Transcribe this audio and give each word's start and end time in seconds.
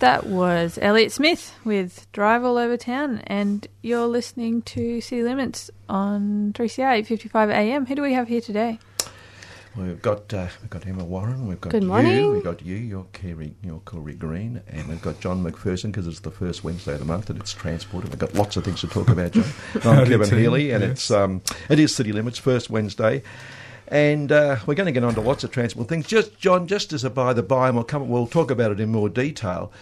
That 0.00 0.24
was 0.24 0.78
Elliott 0.80 1.12
Smith 1.12 1.54
with 1.62 2.10
Drive 2.12 2.42
All 2.42 2.56
Over 2.56 2.78
Town, 2.78 3.20
and 3.26 3.66
you're 3.82 4.06
listening 4.06 4.62
to 4.62 5.02
City 5.02 5.22
Limits 5.22 5.70
on 5.90 6.54
3CR 6.54 6.92
855 6.92 7.50
AM. 7.50 7.84
Who 7.84 7.94
do 7.94 8.00
we 8.00 8.14
have 8.14 8.28
here 8.28 8.40
today? 8.40 8.78
We've 9.76 10.02
got 10.02 10.34
uh, 10.34 10.48
we've 10.60 10.70
got 10.70 10.86
Emma 10.86 11.04
Warren. 11.04 11.46
We've 11.46 11.60
got 11.60 11.70
Good 11.70 11.84
morning. 11.84 12.16
you. 12.16 12.32
We've 12.32 12.44
got 12.44 12.62
you. 12.62 12.74
You're 12.74 13.06
Kerry. 13.12 13.54
You're 13.62 13.78
Corey 13.80 14.14
Green, 14.14 14.60
and 14.68 14.88
we've 14.88 15.00
got 15.00 15.20
John 15.20 15.44
McPherson 15.44 15.86
because 15.86 16.08
it's 16.08 16.20
the 16.20 16.30
first 16.30 16.64
Wednesday 16.64 16.94
of 16.94 16.98
the 16.98 17.04
month 17.04 17.30
and 17.30 17.38
it's 17.38 17.52
transport. 17.52 18.04
And 18.04 18.12
we've 18.12 18.18
got 18.18 18.34
lots 18.34 18.56
of 18.56 18.64
things 18.64 18.80
to 18.80 18.88
talk 18.88 19.08
about, 19.08 19.30
John. 19.30 19.44
I'm 19.84 20.06
Kevin 20.06 20.38
Healy, 20.38 20.72
and 20.72 20.82
yes. 20.82 20.90
it's 20.90 21.10
um, 21.12 21.40
it 21.68 21.78
is 21.78 21.94
City 21.94 22.12
Limits 22.12 22.38
first 22.38 22.68
Wednesday. 22.68 23.22
And 23.86 24.32
uh, 24.32 24.56
we're 24.66 24.74
going 24.74 24.86
to 24.86 24.92
get 24.92 25.04
on 25.04 25.14
to 25.14 25.20
lots 25.20 25.44
of 25.44 25.52
transport 25.52 25.88
things. 25.88 26.06
Just 26.06 26.38
John, 26.38 26.66
just 26.66 26.92
as 26.92 27.04
a 27.04 27.10
by 27.10 27.32
the 27.32 27.42
by, 27.42 27.68
and 27.68 27.76
we'll 27.76 27.84
come. 27.84 28.08
We'll 28.08 28.26
talk 28.26 28.50
about 28.50 28.72
it 28.72 28.80
in 28.80 28.90
more 28.90 29.08
detail. 29.08 29.72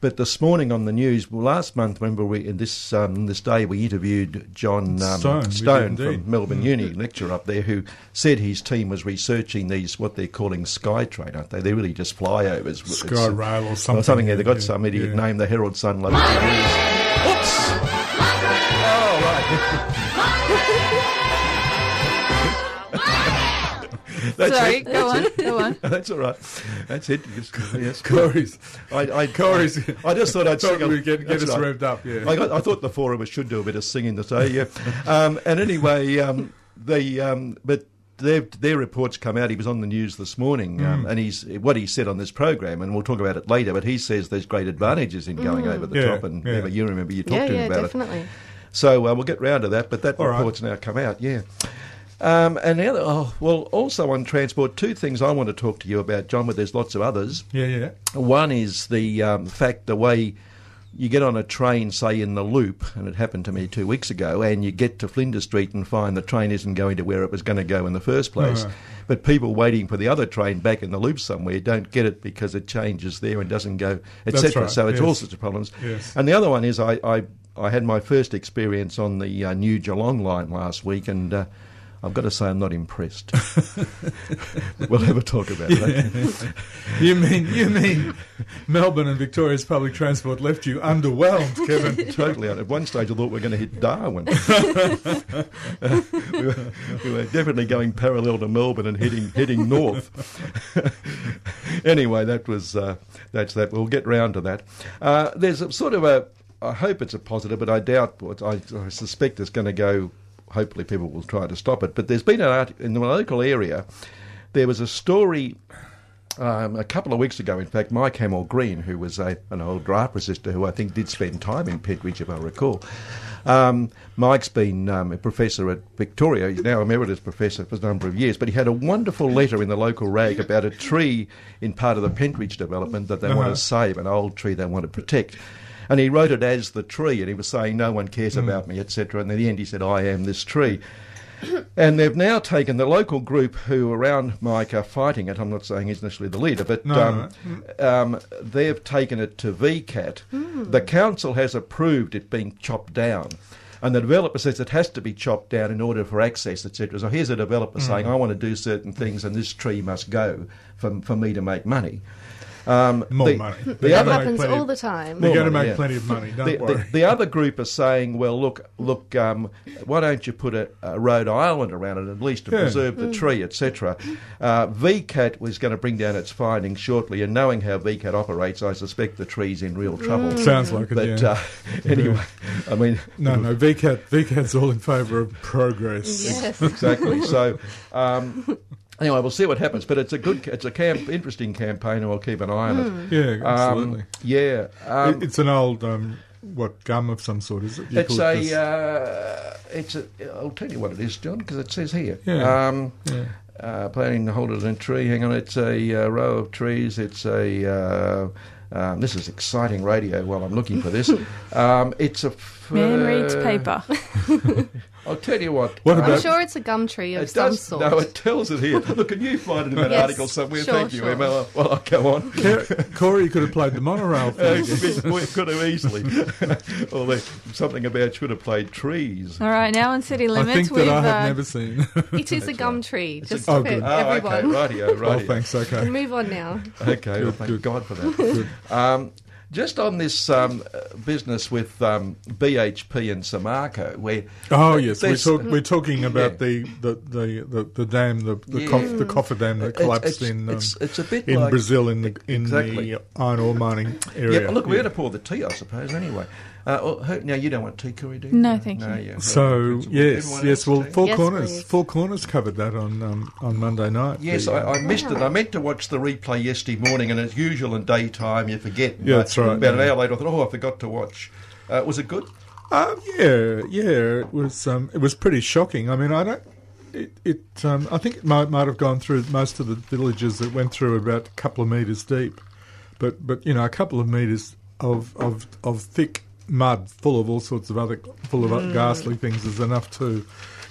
But 0.00 0.18
this 0.18 0.40
morning 0.40 0.72
on 0.72 0.84
the 0.84 0.92
news, 0.92 1.30
well, 1.30 1.42
last 1.42 1.74
month, 1.74 2.00
remember, 2.00 2.24
we 2.24 2.46
in 2.46 2.58
this 2.58 2.92
um, 2.92 3.26
this 3.26 3.40
day 3.40 3.64
we 3.64 3.84
interviewed 3.84 4.54
John 4.54 5.02
um, 5.02 5.18
Stone, 5.20 5.50
Stone 5.50 5.96
from 5.96 6.30
Melbourne 6.30 6.62
mm. 6.62 6.66
Uni, 6.66 6.90
lecturer 6.90 7.32
up 7.32 7.46
there, 7.46 7.62
who 7.62 7.82
said 8.12 8.38
his 8.38 8.60
team 8.60 8.88
was 8.88 9.06
researching 9.06 9.68
these 9.68 9.98
what 9.98 10.14
they're 10.14 10.26
calling 10.26 10.64
Skytrain, 10.64 11.34
aren't 11.34 11.50
they? 11.50 11.60
They're 11.60 11.74
really 11.74 11.94
just 11.94 12.18
flyovers. 12.18 12.86
Sky 12.86 13.26
Rail 13.26 13.66
or 13.68 13.76
something. 13.76 14.00
Or 14.00 14.02
something. 14.02 14.26
Yeah, 14.28 14.34
they've 14.34 14.44
got 14.44 14.56
yeah, 14.56 14.62
some 14.62 14.84
idiot 14.84 15.10
yeah. 15.10 15.26
name. 15.26 15.38
The 15.38 15.46
Herald 15.46 15.76
Sun 15.76 16.00
loves 16.00 16.16
Oops. 16.16 16.85
That's 24.36 24.56
Sorry, 24.56 24.76
it. 24.76 24.84
go 24.84 25.08
on, 25.08 25.26
go 25.38 25.58
on. 25.64 25.76
That's 25.80 26.10
all 26.10 26.18
right. 26.18 26.36
That's 26.88 27.08
it. 27.08 27.22
Yes, 27.74 28.02
Corey's. 28.02 28.58
I, 28.92 29.10
I, 29.10 29.26
Corey's. 29.32 29.78
I, 30.04 30.10
I 30.10 30.14
just 30.14 30.32
thought 30.32 30.46
I'd 30.46 30.60
thought 30.60 30.78
sing. 30.78 30.88
We 30.88 31.00
get, 31.00 31.26
get 31.26 31.42
us 31.42 31.48
right. 31.48 31.58
revved 31.58 31.82
up. 31.82 32.04
Yeah. 32.04 32.28
I, 32.28 32.36
got, 32.36 32.52
I, 32.52 32.60
thought 32.60 32.82
the 32.82 32.90
four 32.90 33.12
of 33.12 33.20
us 33.20 33.28
should 33.28 33.48
do 33.48 33.60
a 33.60 33.62
bit 33.62 33.76
of 33.76 33.84
singing 33.84 34.16
today. 34.16 34.48
Yeah. 34.48 34.64
Um, 35.06 35.38
and 35.46 35.60
anyway, 35.60 36.18
um, 36.18 36.52
the 36.76 37.20
um, 37.20 37.56
but 37.64 37.86
their, 38.18 38.40
their 38.40 38.76
reports 38.76 39.16
come 39.16 39.36
out. 39.36 39.50
He 39.50 39.56
was 39.56 39.66
on 39.66 39.80
the 39.80 39.86
news 39.86 40.16
this 40.16 40.36
morning, 40.36 40.84
um, 40.84 41.04
mm. 41.04 41.10
and 41.10 41.18
he's 41.18 41.44
what 41.44 41.76
he 41.76 41.86
said 41.86 42.08
on 42.08 42.18
this 42.18 42.30
program, 42.30 42.82
and 42.82 42.92
we'll 42.92 43.04
talk 43.04 43.20
about 43.20 43.36
it 43.36 43.48
later. 43.48 43.72
But 43.72 43.84
he 43.84 43.98
says 43.98 44.28
there's 44.28 44.46
great 44.46 44.66
advantages 44.66 45.28
in 45.28 45.36
going 45.36 45.64
mm. 45.64 45.74
over 45.74 45.86
the 45.86 46.00
yeah, 46.00 46.06
top, 46.06 46.24
and 46.24 46.44
yeah. 46.44 46.66
you 46.66 46.86
remember 46.86 47.12
you 47.12 47.22
talked 47.22 47.42
yeah, 47.42 47.46
to 47.46 47.52
him 47.52 47.60
yeah, 47.60 47.66
about 47.66 47.82
definitely. 47.82 48.18
it. 48.20 48.28
So 48.72 49.06
uh, 49.06 49.14
we'll 49.14 49.24
get 49.24 49.40
round 49.40 49.62
to 49.62 49.68
that, 49.68 49.90
but 49.90 50.02
that 50.02 50.18
All 50.18 50.28
report's 50.28 50.60
right. 50.60 50.70
now 50.70 50.76
come 50.76 50.98
out. 50.98 51.20
Yeah. 51.20 51.42
Um, 52.20 52.58
and 52.62 52.78
the 52.78 52.86
other, 52.88 53.00
oh, 53.02 53.34
well, 53.40 53.62
also 53.72 54.10
on 54.10 54.24
transport, 54.24 54.76
two 54.76 54.94
things 54.94 55.20
I 55.20 55.32
want 55.32 55.48
to 55.48 55.52
talk 55.52 55.80
to 55.80 55.88
you 55.88 55.98
about, 55.98 56.28
John, 56.28 56.46
but 56.46 56.56
there's 56.56 56.74
lots 56.74 56.94
of 56.94 57.02
others. 57.02 57.44
Yeah, 57.52 57.66
yeah. 57.66 57.90
One 58.14 58.50
is 58.50 58.86
the 58.86 59.22
um, 59.22 59.46
fact 59.46 59.86
the 59.86 59.96
way 59.96 60.34
you 60.98 61.08
get 61.10 61.22
on 61.22 61.36
a 61.36 61.42
train, 61.42 61.90
say 61.90 62.20
in 62.20 62.34
the 62.34 62.42
loop, 62.42 62.84
and 62.96 63.06
it 63.06 63.16
happened 63.16 63.44
to 63.44 63.52
me 63.52 63.66
two 63.66 63.86
weeks 63.86 64.10
ago, 64.10 64.40
and 64.40 64.64
you 64.64 64.72
get 64.72 64.98
to 65.00 65.08
Flinders 65.08 65.44
Street 65.44 65.74
and 65.74 65.86
find 65.86 66.16
the 66.16 66.22
train 66.22 66.50
isn't 66.50 66.74
going 66.74 66.96
to 66.96 67.04
where 67.04 67.22
it 67.22 67.30
was 67.30 67.42
going 67.42 67.58
to 67.58 67.64
go 67.64 67.86
in 67.86 67.92
the 67.92 68.00
first 68.00 68.32
place. 68.32 68.66
But 69.06 69.22
people 69.22 69.54
waiting 69.54 69.86
for 69.86 69.96
the 69.96 70.08
other 70.08 70.26
train 70.26 70.58
back 70.60 70.82
in 70.82 70.90
the 70.90 70.98
loop 70.98 71.20
somewhere 71.20 71.60
don't 71.60 71.90
get 71.90 72.06
it 72.06 72.22
because 72.22 72.54
it 72.54 72.66
changes 72.66 73.20
there 73.20 73.40
and 73.40 73.48
doesn't 73.48 73.76
go, 73.76 74.00
etc. 74.26 74.62
Right. 74.62 74.70
So 74.70 74.88
it's 74.88 74.98
yes. 74.98 75.06
all 75.06 75.14
sorts 75.14 75.34
of 75.34 75.40
problems. 75.40 75.70
Yes. 75.82 76.16
And 76.16 76.26
the 76.26 76.32
other 76.32 76.48
one 76.48 76.64
is 76.64 76.80
I, 76.80 76.98
I, 77.04 77.24
I 77.56 77.70
had 77.70 77.84
my 77.84 78.00
first 78.00 78.32
experience 78.32 78.98
on 78.98 79.18
the 79.18 79.44
uh, 79.44 79.52
new 79.52 79.78
Geelong 79.78 80.24
line 80.24 80.50
last 80.50 80.84
week, 80.84 81.08
and 81.08 81.32
uh, 81.32 81.44
I've 82.06 82.14
got 82.14 82.22
to 82.22 82.30
say 82.30 82.46
I'm 82.46 82.60
not 82.60 82.72
impressed. 82.72 83.32
we'll 84.88 85.00
have 85.00 85.16
a 85.16 85.22
talk 85.22 85.50
about 85.50 85.70
yeah. 85.70 85.78
that. 85.78 86.54
you 87.00 87.16
mean 87.16 87.48
you 87.48 87.68
mean 87.68 88.14
Melbourne 88.68 89.08
and 89.08 89.18
Victoria's 89.18 89.64
public 89.64 89.92
transport 89.92 90.40
left 90.40 90.66
you 90.66 90.78
underwhelmed, 90.78 91.56
Kevin? 91.66 92.12
totally. 92.12 92.48
At 92.48 92.68
one 92.68 92.86
stage, 92.86 93.10
I 93.10 93.14
thought 93.14 93.26
we 93.26 93.32
were 93.32 93.40
going 93.40 93.50
to 93.50 93.56
hit 93.56 93.80
Darwin. 93.80 94.26
we, 96.32 96.46
were, 96.46 96.72
we, 97.04 97.12
were, 97.12 97.24
definitely 97.24 97.64
going 97.64 97.92
parallel 97.92 98.38
to 98.38 98.46
Melbourne 98.46 98.86
and 98.86 98.96
heading 98.96 99.30
heading 99.30 99.68
north. 99.68 100.12
anyway, 101.84 102.24
that 102.24 102.46
was 102.46 102.76
uh, 102.76 102.94
that's 103.32 103.54
that. 103.54 103.72
We'll 103.72 103.88
get 103.88 104.06
round 104.06 104.34
to 104.34 104.40
that. 104.42 104.62
Uh, 105.02 105.32
there's 105.34 105.60
a 105.60 105.72
sort 105.72 105.92
of 105.92 106.04
a. 106.04 106.28
I 106.62 106.72
hope 106.72 107.02
it's 107.02 107.14
a 107.14 107.18
positive, 107.18 107.58
but 107.58 107.68
I 107.68 107.80
doubt. 107.80 108.22
I, 108.42 108.60
I 108.76 108.88
suspect 108.90 109.40
it's 109.40 109.50
going 109.50 109.66
to 109.66 109.72
go 109.72 110.12
hopefully 110.50 110.84
people 110.84 111.08
will 111.08 111.22
try 111.22 111.46
to 111.46 111.56
stop 111.56 111.82
it. 111.82 111.94
But 111.94 112.08
there's 112.08 112.22
been 112.22 112.40
an 112.40 112.48
art 112.48 112.72
in 112.78 112.94
the 112.94 113.00
local 113.00 113.42
area. 113.42 113.84
There 114.52 114.66
was 114.66 114.80
a 114.80 114.86
story 114.86 115.56
um, 116.38 116.76
a 116.76 116.84
couple 116.84 117.12
of 117.12 117.18
weeks 117.18 117.40
ago, 117.40 117.58
in 117.58 117.66
fact, 117.66 117.90
Mike 117.90 118.16
Hamel-Green, 118.16 118.82
who 118.82 118.98
was 118.98 119.18
a, 119.18 119.38
an 119.50 119.60
old 119.60 119.84
draft 119.84 120.14
resistor 120.14 120.52
who 120.52 120.66
I 120.66 120.70
think 120.70 120.94
did 120.94 121.08
spend 121.08 121.40
time 121.40 121.68
in 121.68 121.78
Pentridge, 121.78 122.20
if 122.20 122.28
I 122.28 122.36
recall. 122.36 122.82
Um, 123.46 123.90
Mike's 124.16 124.48
been 124.48 124.88
um, 124.88 125.12
a 125.12 125.16
professor 125.16 125.70
at 125.70 125.78
Victoria. 125.96 126.50
He's 126.50 126.62
now 126.62 126.80
emeritus 126.80 127.20
professor 127.20 127.64
for 127.64 127.76
a 127.76 127.78
number 127.78 128.08
of 128.08 128.16
years, 128.16 128.36
but 128.36 128.48
he 128.48 128.54
had 128.54 128.66
a 128.66 128.72
wonderful 128.72 129.30
letter 129.30 129.62
in 129.62 129.68
the 129.68 129.76
local 129.76 130.08
rag 130.08 130.40
about 130.40 130.64
a 130.64 130.70
tree 130.70 131.28
in 131.60 131.72
part 131.72 131.96
of 131.96 132.02
the 132.02 132.10
Pentridge 132.10 132.56
development 132.56 133.08
that 133.08 133.20
they 133.20 133.28
uh-huh. 133.28 133.36
want 133.36 133.54
to 133.54 133.60
save, 133.60 133.98
an 133.98 134.06
old 134.06 134.36
tree 134.36 134.54
they 134.54 134.66
want 134.66 134.82
to 134.82 134.88
protect. 134.88 135.36
And 135.88 136.00
he 136.00 136.08
wrote 136.08 136.30
it 136.30 136.42
as 136.42 136.70
the 136.70 136.82
tree, 136.82 137.20
and 137.20 137.28
he 137.28 137.34
was 137.34 137.48
saying, 137.48 137.76
No 137.76 137.92
one 137.92 138.08
cares 138.08 138.36
mm. 138.36 138.44
about 138.44 138.66
me, 138.66 138.80
etc. 138.80 139.20
And 139.20 139.30
in 139.30 139.38
the 139.38 139.48
end, 139.48 139.58
he 139.58 139.64
said, 139.64 139.82
I 139.82 140.02
am 140.02 140.24
this 140.24 140.44
tree. 140.44 140.80
and 141.76 141.98
they've 141.98 142.16
now 142.16 142.38
taken 142.38 142.76
the 142.76 142.86
local 142.86 143.20
group 143.20 143.54
who 143.54 143.92
around 143.92 144.40
Mike 144.40 144.74
are 144.74 144.82
fighting 144.82 145.28
it. 145.28 145.38
I'm 145.38 145.50
not 145.50 145.64
saying 145.64 145.88
he's 145.88 146.02
necessarily 146.02 146.30
the 146.30 146.38
leader, 146.38 146.64
but 146.64 146.84
no, 146.86 147.02
um, 147.02 147.62
no. 147.78 148.02
Um, 148.02 148.20
they've 148.40 148.82
taken 148.82 149.18
it 149.18 149.38
to 149.38 149.52
VCAT. 149.52 150.22
Mm. 150.32 150.70
The 150.70 150.80
council 150.80 151.34
has 151.34 151.54
approved 151.54 152.14
it 152.14 152.30
being 152.30 152.56
chopped 152.58 152.92
down. 152.92 153.30
And 153.82 153.94
the 153.94 154.00
developer 154.00 154.38
says 154.38 154.58
it 154.58 154.70
has 154.70 154.88
to 154.90 155.00
be 155.00 155.12
chopped 155.12 155.50
down 155.50 155.70
in 155.70 155.80
order 155.80 156.04
for 156.04 156.20
access, 156.20 156.64
etc. 156.64 156.98
So 156.98 157.08
here's 157.08 157.30
a 157.30 157.36
developer 157.36 157.78
mm. 157.78 157.86
saying, 157.86 158.06
I 158.06 158.14
want 158.14 158.30
to 158.30 158.34
do 158.34 158.56
certain 158.56 158.92
things 158.92 159.24
and 159.24 159.34
this 159.34 159.52
tree 159.52 159.82
must 159.82 160.10
go 160.10 160.46
for, 160.76 161.00
for 161.02 161.16
me 161.16 161.32
to 161.34 161.42
make 161.42 161.66
money. 161.66 162.00
Um, 162.66 163.04
More 163.10 163.28
the, 163.28 163.36
money. 163.36 163.56
The 163.64 163.74
that 163.74 164.06
happens 164.06 164.40
all 164.40 164.62
of, 164.62 164.68
the 164.68 164.76
time. 164.76 165.20
They're 165.20 165.32
going 165.32 165.44
to 165.44 165.50
make 165.52 165.68
yeah. 165.68 165.76
plenty 165.76 165.96
of 165.96 166.06
money. 166.06 166.32
Don't 166.32 166.46
the, 166.46 166.56
worry. 166.56 166.74
The, 166.74 166.92
the, 166.92 167.04
other 167.04 167.26
group 167.26 167.58
are 167.58 167.64
saying, 167.64 168.18
"Well, 168.18 168.40
look, 168.40 168.68
look. 168.78 169.14
Um, 169.14 169.50
why 169.84 170.00
don't 170.00 170.26
you 170.26 170.32
put 170.32 170.54
a, 170.54 170.68
a, 170.82 170.98
Rhode 170.98 171.28
Island 171.28 171.72
around 171.72 171.98
it 171.98 172.10
at 172.10 172.20
least 172.20 172.46
to 172.46 172.50
yeah. 172.50 172.62
preserve 172.62 172.96
the 172.96 173.06
mm. 173.06 173.14
tree, 173.14 173.42
etc." 173.42 173.96
Uh, 174.40 174.66
VCAT 174.66 175.40
was 175.40 175.58
going 175.58 175.70
to 175.70 175.76
bring 175.76 175.96
down 175.96 176.16
its 176.16 176.32
findings 176.32 176.80
shortly, 176.80 177.22
and 177.22 177.32
knowing 177.32 177.60
how 177.60 177.78
VCAT 177.78 178.14
operates, 178.14 178.62
I 178.62 178.72
suspect 178.72 179.16
the 179.16 179.26
tree's 179.26 179.62
in 179.62 179.78
real 179.78 179.96
trouble. 179.96 180.30
Mm. 180.30 180.44
Sounds 180.44 180.72
like 180.72 180.90
it. 180.90 180.94
But 180.94 181.20
yeah. 181.20 181.30
uh, 181.30 181.42
anyway, 181.84 182.24
I 182.68 182.74
mean, 182.74 182.98
no, 183.16 183.36
no. 183.36 183.54
VCAT, 183.54 184.08
VCAT's 184.08 184.54
all 184.56 184.70
in 184.70 184.80
favour 184.80 185.20
of 185.20 185.32
progress. 185.34 186.24
Yes. 186.24 186.60
exactly. 186.60 187.22
So. 187.22 187.58
Um, 187.92 188.58
Anyway, 189.00 189.20
we'll 189.20 189.30
see 189.30 189.46
what 189.46 189.58
happens, 189.58 189.84
but 189.84 189.98
it's 189.98 190.12
a 190.12 190.18
good, 190.18 190.46
it's 190.48 190.64
a 190.64 190.70
camp, 190.70 191.08
interesting 191.08 191.52
campaign, 191.52 191.98
and 191.98 192.08
we'll 192.08 192.18
keep 192.18 192.40
an 192.40 192.50
eye 192.50 192.70
on 192.70 193.08
it. 193.10 193.12
Yeah, 193.12 193.46
absolutely. 193.46 194.00
Um, 194.00 194.06
yeah, 194.22 194.66
um, 194.86 195.22
it's 195.22 195.38
an 195.38 195.48
old 195.48 195.84
um, 195.84 196.16
what 196.54 196.82
gum 196.84 197.10
of 197.10 197.20
some 197.20 197.40
sort, 197.40 197.64
is 197.64 197.78
it? 197.78 197.90
You 197.90 198.00
it's 198.00 198.18
a, 198.18 198.58
uh, 198.60 199.56
it's 199.70 199.94
a. 199.96 200.06
I'll 200.36 200.50
tell 200.50 200.70
you 200.72 200.78
what 200.80 200.92
it 200.92 201.00
is, 201.00 201.16
John, 201.16 201.38
because 201.38 201.58
it 201.58 201.70
says 201.70 201.92
here. 201.92 202.18
Yeah. 202.24 202.68
Um, 202.68 202.92
yeah. 203.04 203.24
Uh, 203.60 203.88
planning 203.88 204.26
to 204.26 204.32
hold 204.32 204.50
it 204.50 204.62
in 204.62 204.68
a 204.68 204.74
tree. 204.74 205.08
Hang 205.08 205.24
on, 205.24 205.32
it's 205.32 205.56
a 205.56 206.04
uh, 206.04 206.08
row 206.08 206.36
of 206.38 206.50
trees. 206.50 206.98
It's 206.98 207.24
a 207.26 207.66
uh, 207.66 208.28
Um, 208.72 209.00
this 209.00 209.14
is 209.14 209.28
exciting 209.28 209.82
radio 209.82 210.24
while 210.24 210.42
I'm 210.42 210.54
looking 210.54 210.82
for 210.82 210.90
this. 210.90 211.10
Um, 211.52 211.94
it's 211.98 212.24
a. 212.24 212.28
f- 212.28 212.70
Man 212.70 213.02
reads 213.04 213.34
paper. 213.36 213.82
I'll 215.06 215.16
tell 215.16 215.40
you 215.40 215.52
what. 215.52 215.78
What 215.84 215.96
uh, 215.96 215.98
about- 216.00 216.10
I'm 216.12 216.20
sure 216.20 216.40
it's 216.40 216.56
a 216.56 216.60
gum 216.60 216.86
tree 216.86 217.14
of 217.14 217.22
it 217.22 217.30
some 217.30 217.50
does, 217.50 217.60
sort. 217.62 217.80
No, 217.82 217.98
it 217.98 218.14
tells 218.14 218.50
it 218.50 218.60
here. 218.60 218.78
Look, 218.80 219.08
can 219.08 219.20
you 219.20 219.38
find 219.38 219.68
it 219.68 219.76
in 219.76 219.76
that 219.76 219.90
Yes, 219.90 220.02
article 220.02 220.28
somewhere? 220.28 220.64
sure, 220.64 220.74
Thank 220.74 220.92
you, 220.92 220.98
sure. 221.00 221.10
Emma. 221.12 221.46
Well, 221.54 221.72
I'll 221.72 221.82
go 221.84 222.14
on. 222.14 222.32
Corey 222.94 223.28
could 223.28 223.42
have 223.42 223.52
played 223.52 223.72
the 223.74 223.80
monorail 223.80 224.34
Uh, 224.38 224.62
we 225.04 225.26
could 225.26 225.48
have 225.48 225.62
easily. 225.64 226.02
or 226.92 227.18
something 227.52 227.86
about 227.86 228.14
should 228.14 228.30
have 228.30 228.40
played 228.42 228.72
trees. 228.72 229.40
All 229.40 229.48
right, 229.48 229.72
now 229.74 229.92
in 229.92 230.02
City 230.02 230.24
I 230.24 230.32
Limits, 230.32 230.52
think 230.54 230.68
that 230.68 230.74
we've 230.74 230.88
I 230.88 231.00
have 231.02 231.22
uh, 231.24 231.26
never 231.26 231.44
seen. 231.44 231.86
It 232.12 232.32
is 232.32 232.48
a 232.48 232.52
gum 232.52 232.82
tree, 232.82 233.18
It's 233.22 233.30
a- 233.30 233.34
just 233.36 233.48
Oh, 233.48 233.62
for 233.62 233.68
good. 233.68 233.82
Oh, 233.82 233.86
everyone. 233.86 234.54
okay, 234.56 234.74
rightio, 234.74 234.88
oh, 234.88 234.94
rightio. 234.96 235.26
thanks. 235.26 235.54
And 235.54 235.66
Okay. 235.66 235.90
move 235.90 236.12
on 236.12 236.28
now. 236.30 236.60
Okay, 236.82 237.10
well, 237.22 237.24
Good, 237.30 237.34
thank 237.34 237.48
good. 237.50 237.62
God 237.62 237.84
for 237.86 237.94
that. 237.94 238.46
um, 238.70 239.12
just 239.52 239.78
on 239.78 239.98
this 239.98 240.28
um, 240.28 240.62
business 241.04 241.50
with 241.50 241.80
um, 241.80 242.16
BHP 242.28 243.12
and 243.12 243.22
Samarco, 243.22 243.96
where 243.96 244.24
Oh 244.50 244.76
yes, 244.76 245.02
we're, 245.02 245.16
talk, 245.16 245.42
we're 245.44 245.60
talking 245.60 246.04
about 246.04 246.32
Yeah. 246.32 246.36
the, 246.38 246.62
the, 246.80 246.94
the, 246.94 247.44
the, 247.48 247.64
the 247.74 247.86
dam, 247.86 248.20
the 248.20 248.36
the, 248.48 248.62
Yeah. 248.62 248.68
coff, 248.68 248.82
the 248.98 249.04
coffer 249.04 249.34
dam 249.36 249.60
that 249.60 249.76
collapsed 249.76 250.20
it's, 250.20 250.30
in 250.30 250.48
um, 250.48 250.56
it's, 250.56 250.76
it's 250.80 250.98
a 250.98 251.04
bit 251.04 251.28
in 251.28 251.40
like 251.40 251.50
Brazil 251.50 251.88
in 251.88 252.02
the 252.02 252.16
in 252.26 252.42
Exactly. 252.42 252.92
the 252.92 253.02
iron 253.16 253.38
ore 253.40 253.54
mining 253.54 253.98
area. 254.16 254.42
Yeah, 254.42 254.50
look, 254.50 254.66
we're 254.66 254.74
going 254.74 254.84
to 254.84 254.90
pour 254.90 255.10
the 255.10 255.18
tea, 255.20 255.44
I 255.44 255.52
suppose. 255.52 255.94
Anyway, 255.94 256.26
uh, 256.66 256.80
well, 256.82 256.98
who- 257.04 257.20
now 257.20 257.34
you 257.34 257.48
don't 257.48 257.62
want 257.62 257.78
tea, 257.78 257.92
Corey, 257.92 258.18
do 258.18 258.28
you? 258.28 258.34
No, 258.34 258.58
thank 258.58 258.80
you. 258.80 258.86
yeah. 258.88 259.18
So 259.18 259.80
yes, 259.88 260.42
yes. 260.42 260.66
Well. 260.66 260.82
Four 260.82 261.06
Yes, 261.06 261.16
Corners, 261.16 261.52
please. 261.52 261.62
Four 261.62 261.84
Corners 261.84 262.26
covered 262.26 262.56
that 262.56 262.74
on 262.74 263.02
um, 263.02 263.32
on 263.40 263.56
Monday 263.56 263.88
night. 263.88 264.20
Yes, 264.20 264.46
The, 264.46 264.52
I, 264.52 264.72
I 264.74 264.80
missed 264.80 265.10
it. 265.10 265.18
I 265.18 265.28
meant 265.28 265.52
to 265.52 265.60
watch 265.60 265.88
the 265.88 265.98
replay 265.98 266.42
yesterday 266.42 266.76
morning, 266.88 267.10
and 267.10 267.20
as 267.20 267.36
usual 267.36 267.76
in 267.76 267.84
daytime, 267.84 268.48
you 268.48 268.58
forget. 268.58 268.96
Yeah, 269.00 269.18
that's 269.18 269.38
right, 269.38 269.52
About 269.56 269.74
an 269.74 269.80
hour 269.80 269.96
later, 269.96 270.14
I 270.14 270.16
thought, 270.16 270.26
oh, 270.26 270.46
I 270.46 270.50
forgot 270.50 270.80
to 270.80 270.88
watch. 270.88 271.30
Uh, 271.70 271.82
was 271.86 271.98
it 271.98 272.08
good? 272.08 272.24
Uh, 272.72 272.96
yeah, 273.16 273.62
yeah, 273.68 274.20
it 274.20 274.32
was. 274.32 274.66
Um, 274.66 274.90
it 274.92 274.98
was 274.98 275.14
pretty 275.14 275.40
shocking. 275.40 275.88
I 275.88 275.94
mean, 275.96 276.12
I 276.12 276.24
don't. 276.24 276.42
It. 276.92 277.12
it 277.24 277.64
um, 277.64 277.86
I 277.92 277.98
think 277.98 278.16
it 278.16 278.24
might 278.24 278.50
might 278.50 278.66
have 278.66 278.76
gone 278.76 278.98
through 278.98 279.24
most 279.30 279.60
of 279.60 279.68
the 279.68 279.76
villages. 279.76 280.38
that 280.38 280.52
went 280.52 280.72
through 280.72 280.96
about 280.96 281.28
a 281.28 281.30
couple 281.32 281.62
of 281.62 281.70
meters 281.70 282.02
deep, 282.02 282.40
but 282.98 283.24
but 283.24 283.46
you 283.46 283.54
know, 283.54 283.64
a 283.64 283.68
couple 283.68 284.00
of 284.00 284.08
meters 284.08 284.56
of 284.80 285.16
of 285.16 285.46
of 285.62 285.80
thick 285.80 286.24
mud, 286.48 286.88
full 286.90 287.20
of 287.20 287.28
all 287.30 287.40
sorts 287.40 287.70
of 287.70 287.78
other, 287.78 288.00
full 288.24 288.44
of 288.44 288.50
Mm. 288.50 288.72
ghastly 288.72 289.14
things, 289.16 289.44
is 289.44 289.60
enough 289.60 289.90
to 289.92 290.24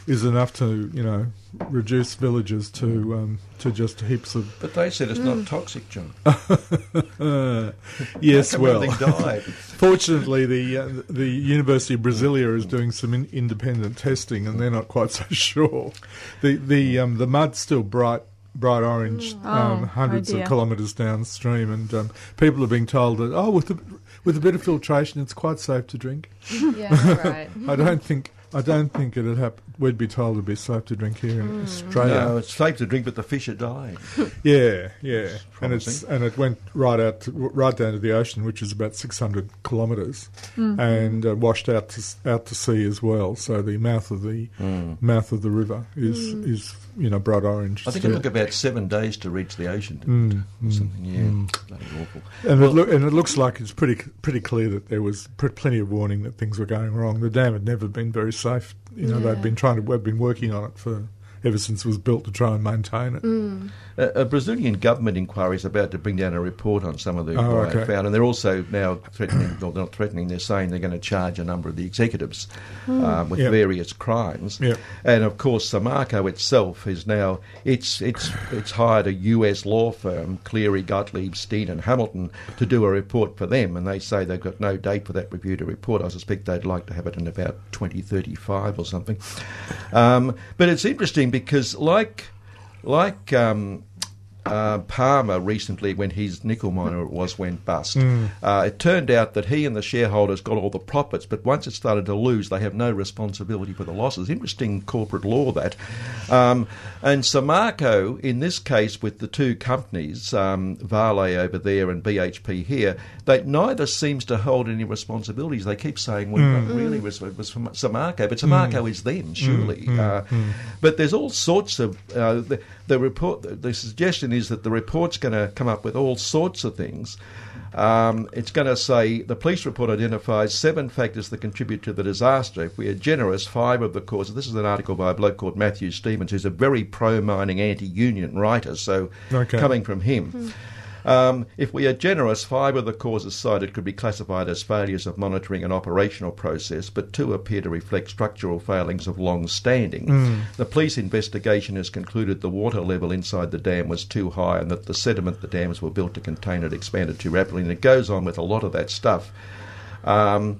is 0.07 0.23
enough 0.23 0.53
to 0.53 0.89
you 0.93 1.01
know 1.01 1.25
reduce 1.69 2.13
villages 2.13 2.69
to 2.69 3.15
um, 3.15 3.39
to 3.57 3.71
just 3.71 4.01
heaps 4.01 4.35
of. 4.35 4.55
But 4.59 4.73
they 4.75 4.89
said 4.91 5.09
it's 5.09 5.19
not 5.19 5.47
toxic, 5.47 5.89
John. 5.89 6.13
Uh, 7.19 7.71
yes, 8.21 8.51
How 8.51 8.57
come 8.57 8.61
well, 8.63 8.83
everything 8.83 9.07
died. 9.11 9.41
Fortunately, 9.43 10.45
the 10.45 10.77
uh, 10.77 10.89
the 11.09 11.27
University 11.27 11.95
of 11.95 12.01
Brasilia 12.01 12.55
is 12.55 12.65
doing 12.65 12.91
some 12.91 13.13
in- 13.13 13.29
independent 13.31 13.97
testing, 13.97 14.47
and 14.47 14.59
they're 14.59 14.69
not 14.71 14.87
quite 14.87 15.11
so 15.19 15.25
sure. 15.31 15.91
The 16.41 16.55
the 16.57 16.99
um, 16.99 17.17
the 17.17 17.27
mud's 17.27 17.59
still 17.59 17.83
bright 17.83 18.21
bright 18.53 18.83
orange, 18.83 19.33
um, 19.43 19.83
Oh, 19.83 19.85
hundreds 19.85 20.33
oh 20.33 20.39
of 20.39 20.47
kilometres 20.47 20.93
downstream, 20.93 21.71
and 21.71 21.93
um, 21.93 22.09
people 22.37 22.63
are 22.63 22.67
being 22.67 22.85
told 22.85 23.17
that 23.17 23.33
oh, 23.35 23.49
with 23.49 23.69
a, 23.71 23.77
with 24.25 24.35
a 24.35 24.41
bit 24.41 24.55
of 24.55 24.63
filtration, 24.63 25.21
it's 25.21 25.33
quite 25.33 25.59
safe 25.59 25.87
to 25.87 25.97
drink. 25.97 26.29
Yeah, 26.75 27.23
right. 27.23 27.49
I 27.67 27.75
don't 27.75 28.03
think 28.03 28.31
I 28.53 28.61
don't 28.61 28.89
think 28.89 29.17
it'd 29.17 29.37
happen. 29.37 29.61
We'd 29.77 29.97
be 29.97 30.07
told 30.07 30.37
it'd 30.37 30.45
be 30.45 30.55
safe 30.55 30.85
to 30.85 30.95
drink 30.95 31.19
here 31.19 31.41
in 31.41 31.49
mm. 31.49 31.63
Australia. 31.63 32.13
no, 32.13 32.37
it's 32.37 32.53
safe 32.53 32.77
to 32.77 32.85
drink, 32.85 33.03
but 33.03 33.15
the 33.15 33.23
fish 33.23 33.49
are 33.49 33.53
dying. 33.53 33.97
Yeah, 34.43 34.89
yeah, 35.01 35.37
and 35.61 35.73
it's 35.73 36.03
and 36.03 36.23
it 36.23 36.37
went 36.37 36.59
right 36.73 36.99
out 36.99 37.21
to, 37.21 37.31
right 37.31 37.75
down 37.75 37.93
to 37.93 37.99
the 37.99 38.11
ocean, 38.11 38.43
which 38.43 38.61
is 38.61 38.71
about 38.71 38.95
six 38.95 39.19
hundred 39.19 39.49
kilometres, 39.63 40.29
mm. 40.55 40.79
and 40.79 41.25
uh, 41.25 41.35
washed 41.35 41.67
out 41.67 41.89
to 41.89 42.03
out 42.25 42.45
to 42.47 42.55
sea 42.55 42.85
as 42.85 43.01
well. 43.01 43.35
So 43.35 43.61
the 43.61 43.77
mouth 43.77 44.11
of 44.11 44.21
the 44.21 44.47
mm. 44.59 45.01
mouth 45.01 45.31
of 45.31 45.41
the 45.41 45.49
river 45.49 45.85
is 45.95 46.19
is 46.19 46.75
you 46.97 47.09
know 47.09 47.19
bright 47.19 47.43
orange. 47.43 47.87
I 47.87 47.91
think 47.91 48.05
it 48.05 48.09
took 48.09 48.25
about 48.25 48.51
seven 48.53 48.87
days 48.87 49.17
to 49.17 49.29
reach 49.29 49.55
the 49.57 49.67
ocean. 49.67 50.01
Mm, 50.05 50.41
or 50.41 50.69
mm, 50.69 50.73
something, 50.73 51.05
yeah. 51.05 51.19
mm. 51.21 51.67
Bloody 51.67 51.85
awful. 52.01 52.21
And 52.49 52.63
it, 52.63 52.69
look, 52.69 52.89
and 52.89 53.03
it 53.05 53.11
looks 53.11 53.37
like 53.37 53.59
it's 53.59 53.71
pretty 53.71 53.95
pretty 54.21 54.39
clear 54.41 54.69
that 54.69 54.87
there 54.89 55.01
was 55.01 55.27
pr- 55.37 55.49
plenty 55.49 55.79
of 55.79 55.91
warning 55.91 56.23
that 56.23 56.37
things 56.37 56.57
were 56.59 56.65
going 56.65 56.93
wrong. 56.93 57.19
The 57.19 57.29
dam 57.29 57.53
had 57.53 57.65
never 57.65 57.87
been 57.87 58.11
very 58.11 58.33
safe. 58.33 58.75
You 58.95 59.07
know, 59.07 59.17
Yeah. 59.19 59.33
they've 59.33 59.41
been 59.43 59.55
trying 59.55 59.75
to, 59.75 59.81
we've 59.81 60.03
been 60.03 60.17
working 60.19 60.53
on 60.53 60.63
it 60.65 60.77
for 60.77 61.07
ever 61.45 61.57
since 61.57 61.85
it 61.85 61.87
was 61.87 61.97
built 61.97 62.25
to 62.25 62.31
try 62.31 62.55
and 62.55 62.63
maintain 62.63 63.15
it. 63.15 63.21
Mm. 63.23 63.69
Uh, 63.97 64.09
a 64.15 64.25
Brazilian 64.25 64.73
government 64.73 65.15
inquiry 65.17 65.55
is 65.55 65.63
about 65.63 65.91
to 65.91 65.97
bring 65.97 66.17
down 66.17 66.33
a 66.33 66.39
report 66.41 66.83
on 66.83 66.97
some 66.97 67.17
of 67.17 67.25
the 67.27 67.35
Oh, 67.39 67.59
okay. 67.61 67.85
found, 67.85 68.05
and 68.07 68.13
they're 68.13 68.23
also 68.23 68.65
now 68.71 68.95
threatening, 69.13 69.55
well, 69.61 69.71
they're 69.71 69.83
not 69.83 69.93
threatening, 69.95 70.27
they're 70.27 70.39
saying 70.39 70.69
they're 70.71 70.79
going 70.79 70.91
to 70.91 70.99
charge 70.99 71.39
a 71.39 71.43
number 71.45 71.69
of 71.69 71.75
the 71.77 71.85
executives 71.85 72.47
um, 72.87 73.29
with 73.29 73.39
Yep. 73.39 73.51
various 73.51 73.93
crimes. 73.93 74.59
Yep. 74.59 74.77
And 75.05 75.23
of 75.23 75.37
course, 75.37 75.69
Samarco 75.71 76.27
itself 76.27 76.87
is 76.87 77.05
now 77.07 77.39
it's 77.63 78.01
it's 78.01 78.31
it's 78.51 78.71
hired 78.71 79.07
a 79.07 79.13
US 79.13 79.65
law 79.65 79.91
firm, 79.91 80.39
Cleary, 80.43 80.81
Gottlieb, 80.81 81.35
Steen, 81.35 81.69
and 81.69 81.81
Hamilton, 81.81 82.31
to 82.57 82.65
do 82.65 82.83
a 82.85 82.89
report 82.89 83.37
for 83.37 83.45
them, 83.45 83.77
and 83.77 83.87
they 83.87 83.99
say 83.99 84.25
they've 84.25 84.39
got 84.39 84.59
no 84.59 84.75
date 84.77 85.05
for 85.05 85.13
that 85.13 85.31
review 85.31 85.55
to 85.57 85.65
report. 85.65 86.01
I 86.01 86.07
suspect 86.09 86.45
they'd 86.45 86.65
like 86.65 86.87
to 86.87 86.93
have 86.93 87.07
it 87.07 87.15
in 87.17 87.27
about 87.27 87.57
2035 87.71 88.79
or 88.79 88.85
something. 88.85 89.17
Um, 89.93 90.35
but 90.57 90.69
it's 90.69 90.85
interesting 90.85 91.29
because, 91.39 91.75
like 91.75 92.25
like 92.83 93.33
um, 93.33 93.83
uh, 94.45 94.79
Palmer 94.79 95.39
recently, 95.39 95.93
when 95.93 96.11
his 96.11 96.43
nickel 96.43 96.71
miner 96.71 97.01
it 97.01 97.09
was 97.11 97.37
went 97.39 97.65
bust, 97.65 97.97
uh, 98.43 98.63
it 98.67 98.79
turned 98.79 99.09
out 99.09 99.33
that 99.33 99.45
he 99.45 99.65
and 99.65 99.75
the 99.75 99.81
shareholders 99.81 100.41
got 100.41 100.57
all 100.57 100.69
the 100.69 100.79
profits, 100.79 101.25
but 101.25 101.43
once 101.43 101.67
it 101.67 101.71
started 101.71 102.05
to 102.05 102.15
lose, 102.15 102.49
they 102.49 102.59
have 102.59 102.73
no 102.75 102.91
responsibility 102.91 103.73
for 103.73 103.83
the 103.83 103.91
losses. 103.91 104.29
Interesting 104.29 104.81
corporate 104.83 105.25
law 105.25 105.51
that. 105.53 105.75
Um, 106.29 106.67
and 107.01 107.23
Samarco, 107.23 108.19
in 108.21 108.39
this 108.39 108.59
case, 108.59 109.01
with 109.01 109.19
the 109.19 109.27
two 109.27 109.55
companies, 109.55 110.33
um, 110.33 110.75
Vale 110.77 111.19
over 111.39 111.57
there 111.57 111.89
and 111.89 112.03
BHP 112.03 112.65
here, 112.65 112.97
they 113.25 113.43
neither 113.43 113.85
seems 113.87 114.25
to 114.25 114.37
hold 114.37 114.67
any 114.69 114.83
responsibilities. 114.83 115.65
They 115.65 115.75
keep 115.75 115.97
saying, 115.99 116.31
"Well, 116.31 116.43
not 116.43 116.75
really, 116.75 116.99
was, 116.99 117.21
was 117.21 117.51
Samarco," 117.51 118.29
but 118.29 118.37
Samarco 118.37 118.89
is 118.89 119.03
them, 119.03 119.33
surely. 119.33 119.85
uh, 119.87 120.21
But 120.81 120.97
there's 120.97 121.13
all 121.13 121.29
sorts 121.29 121.79
of 121.79 121.97
uh, 122.15 122.35
the, 122.41 122.61
the 122.87 122.99
report. 122.99 123.61
The 123.61 123.73
suggestion 123.73 124.31
is 124.31 124.49
that 124.49 124.63
the 124.63 124.69
report's 124.71 125.17
going 125.17 125.33
to 125.33 125.51
come 125.55 125.67
up 125.67 125.83
with 125.83 125.95
all 125.95 126.15
sorts 126.15 126.63
of 126.63 126.75
things. 126.75 127.17
Um, 127.73 128.29
it's 128.31 128.51
going 128.51 128.67
to 128.67 128.77
say 128.77 129.21
the 129.21 129.35
police 129.35 129.65
report 129.65 129.89
identifies 129.89 130.53
seven 130.53 130.87
factors 130.87 131.27
that 131.29 131.41
contribute 131.41 131.81
to 131.83 131.93
the 131.93 132.03
disaster. 132.03 132.63
If 132.63 132.77
we 132.77 132.87
are 132.87 132.93
generous, 132.93 133.45
five 133.45 133.81
of 133.81 133.93
the 133.93 133.99
causes. 134.01 134.33
This 134.35 134.47
is 134.47 134.55
an 134.55 134.65
article 134.65 134.95
by 134.95 135.11
a 135.11 135.13
bloke 135.13 135.37
called 135.37 135.57
Matthew 135.57 135.91
Stevens, 135.91 136.31
who's 136.31 136.45
a 136.45 136.49
very 136.49 136.85
pro-mining, 136.85 137.59
anti-union 137.59 138.37
writer. 138.37 138.75
So, 138.75 139.09
Okay. 139.33 139.57
coming 139.59 139.83
from 139.83 140.01
him. 140.01 140.53
Um, 141.05 141.45
if 141.55 141.73
we 141.73 141.85
are 141.85 141.93
generous, 141.93 142.43
five 142.43 142.75
of 142.75 142.85
the 142.85 142.93
causes 142.93 143.35
cited 143.35 143.73
could 143.73 143.83
be 143.83 143.93
classified 143.93 144.49
as 144.49 144.63
failures 144.63 145.05
of 145.05 145.17
monitoring 145.17 145.63
and 145.63 145.71
operational 145.71 146.31
process, 146.31 146.89
but 146.89 147.13
two 147.13 147.33
appear 147.33 147.61
to 147.61 147.69
reflect 147.69 148.09
structural 148.09 148.59
failings 148.59 149.05
of 149.05 149.19
long 149.19 149.47
standing. 149.47 150.43
The 150.57 150.65
police 150.65 150.97
investigation 150.97 151.75
has 151.75 151.89
concluded 151.91 152.41
the 152.41 152.49
water 152.49 152.81
level 152.81 153.11
inside 153.11 153.51
the 153.51 153.59
dam 153.59 153.87
was 153.87 154.03
too 154.03 154.31
high 154.31 154.59
and 154.59 154.71
that 154.71 154.87
the 154.87 154.93
sediment 154.93 155.41
the 155.41 155.47
dams 155.47 155.81
were 155.81 155.91
built 155.91 156.15
to 156.15 156.21
contain 156.21 156.63
had 156.63 156.73
expanded 156.73 157.19
too 157.19 157.29
rapidly. 157.29 157.61
And 157.61 157.71
it 157.71 157.81
goes 157.81 158.09
on 158.09 158.25
with 158.25 158.37
a 158.37 158.43
lot 158.43 158.63
of 158.63 158.71
that 158.71 158.89
stuff. 158.89 159.31
Um, 160.03 160.59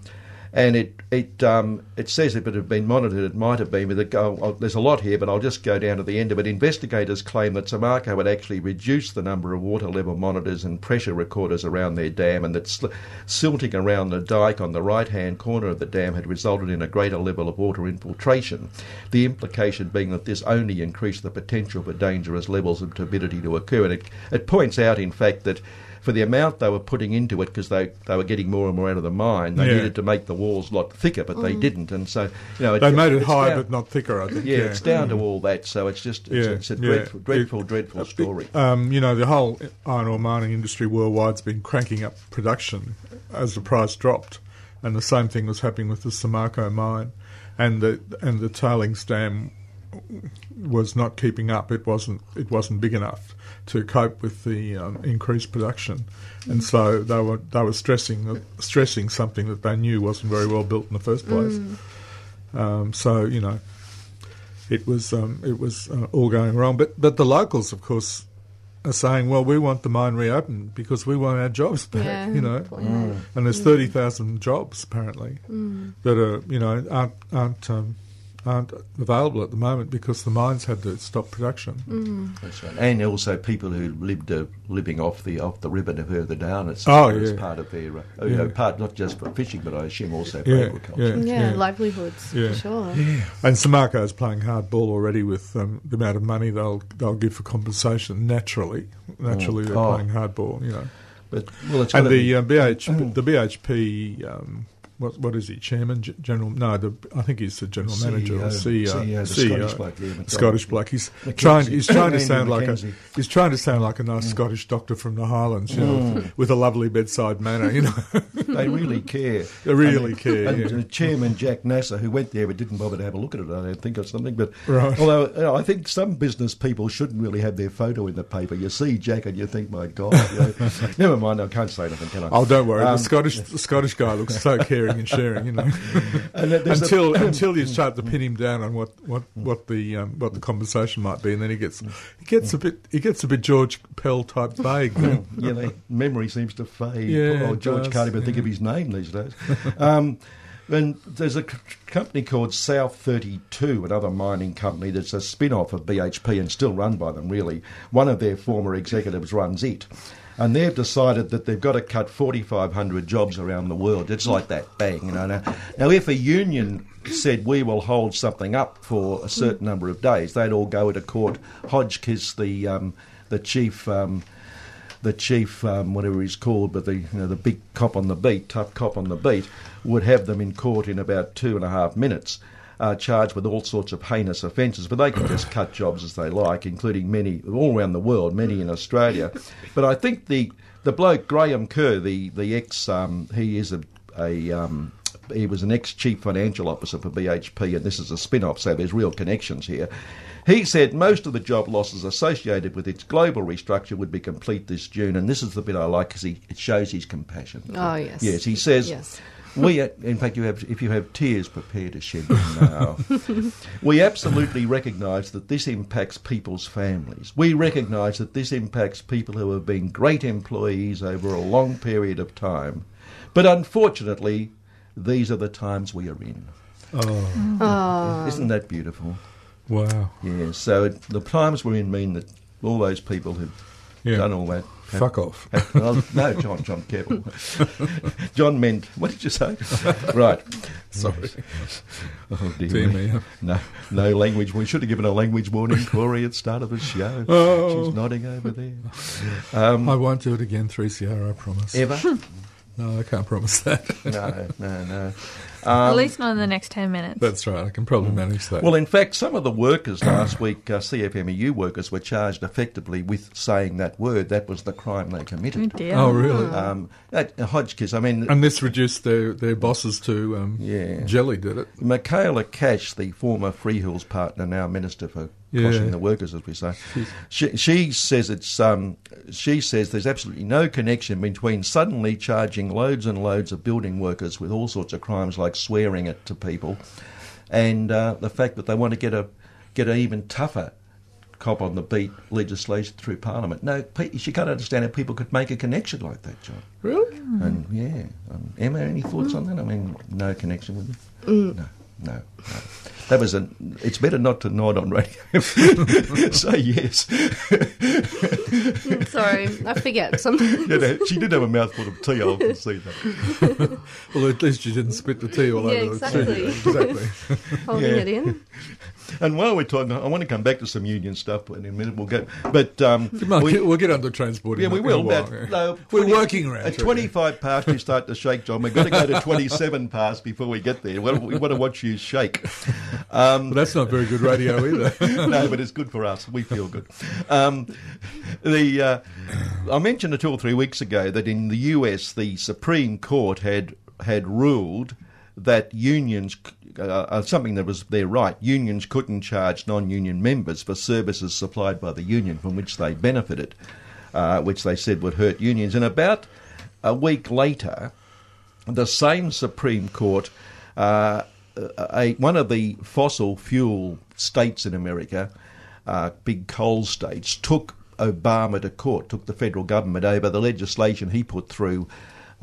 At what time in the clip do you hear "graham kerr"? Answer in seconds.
191.28-192.00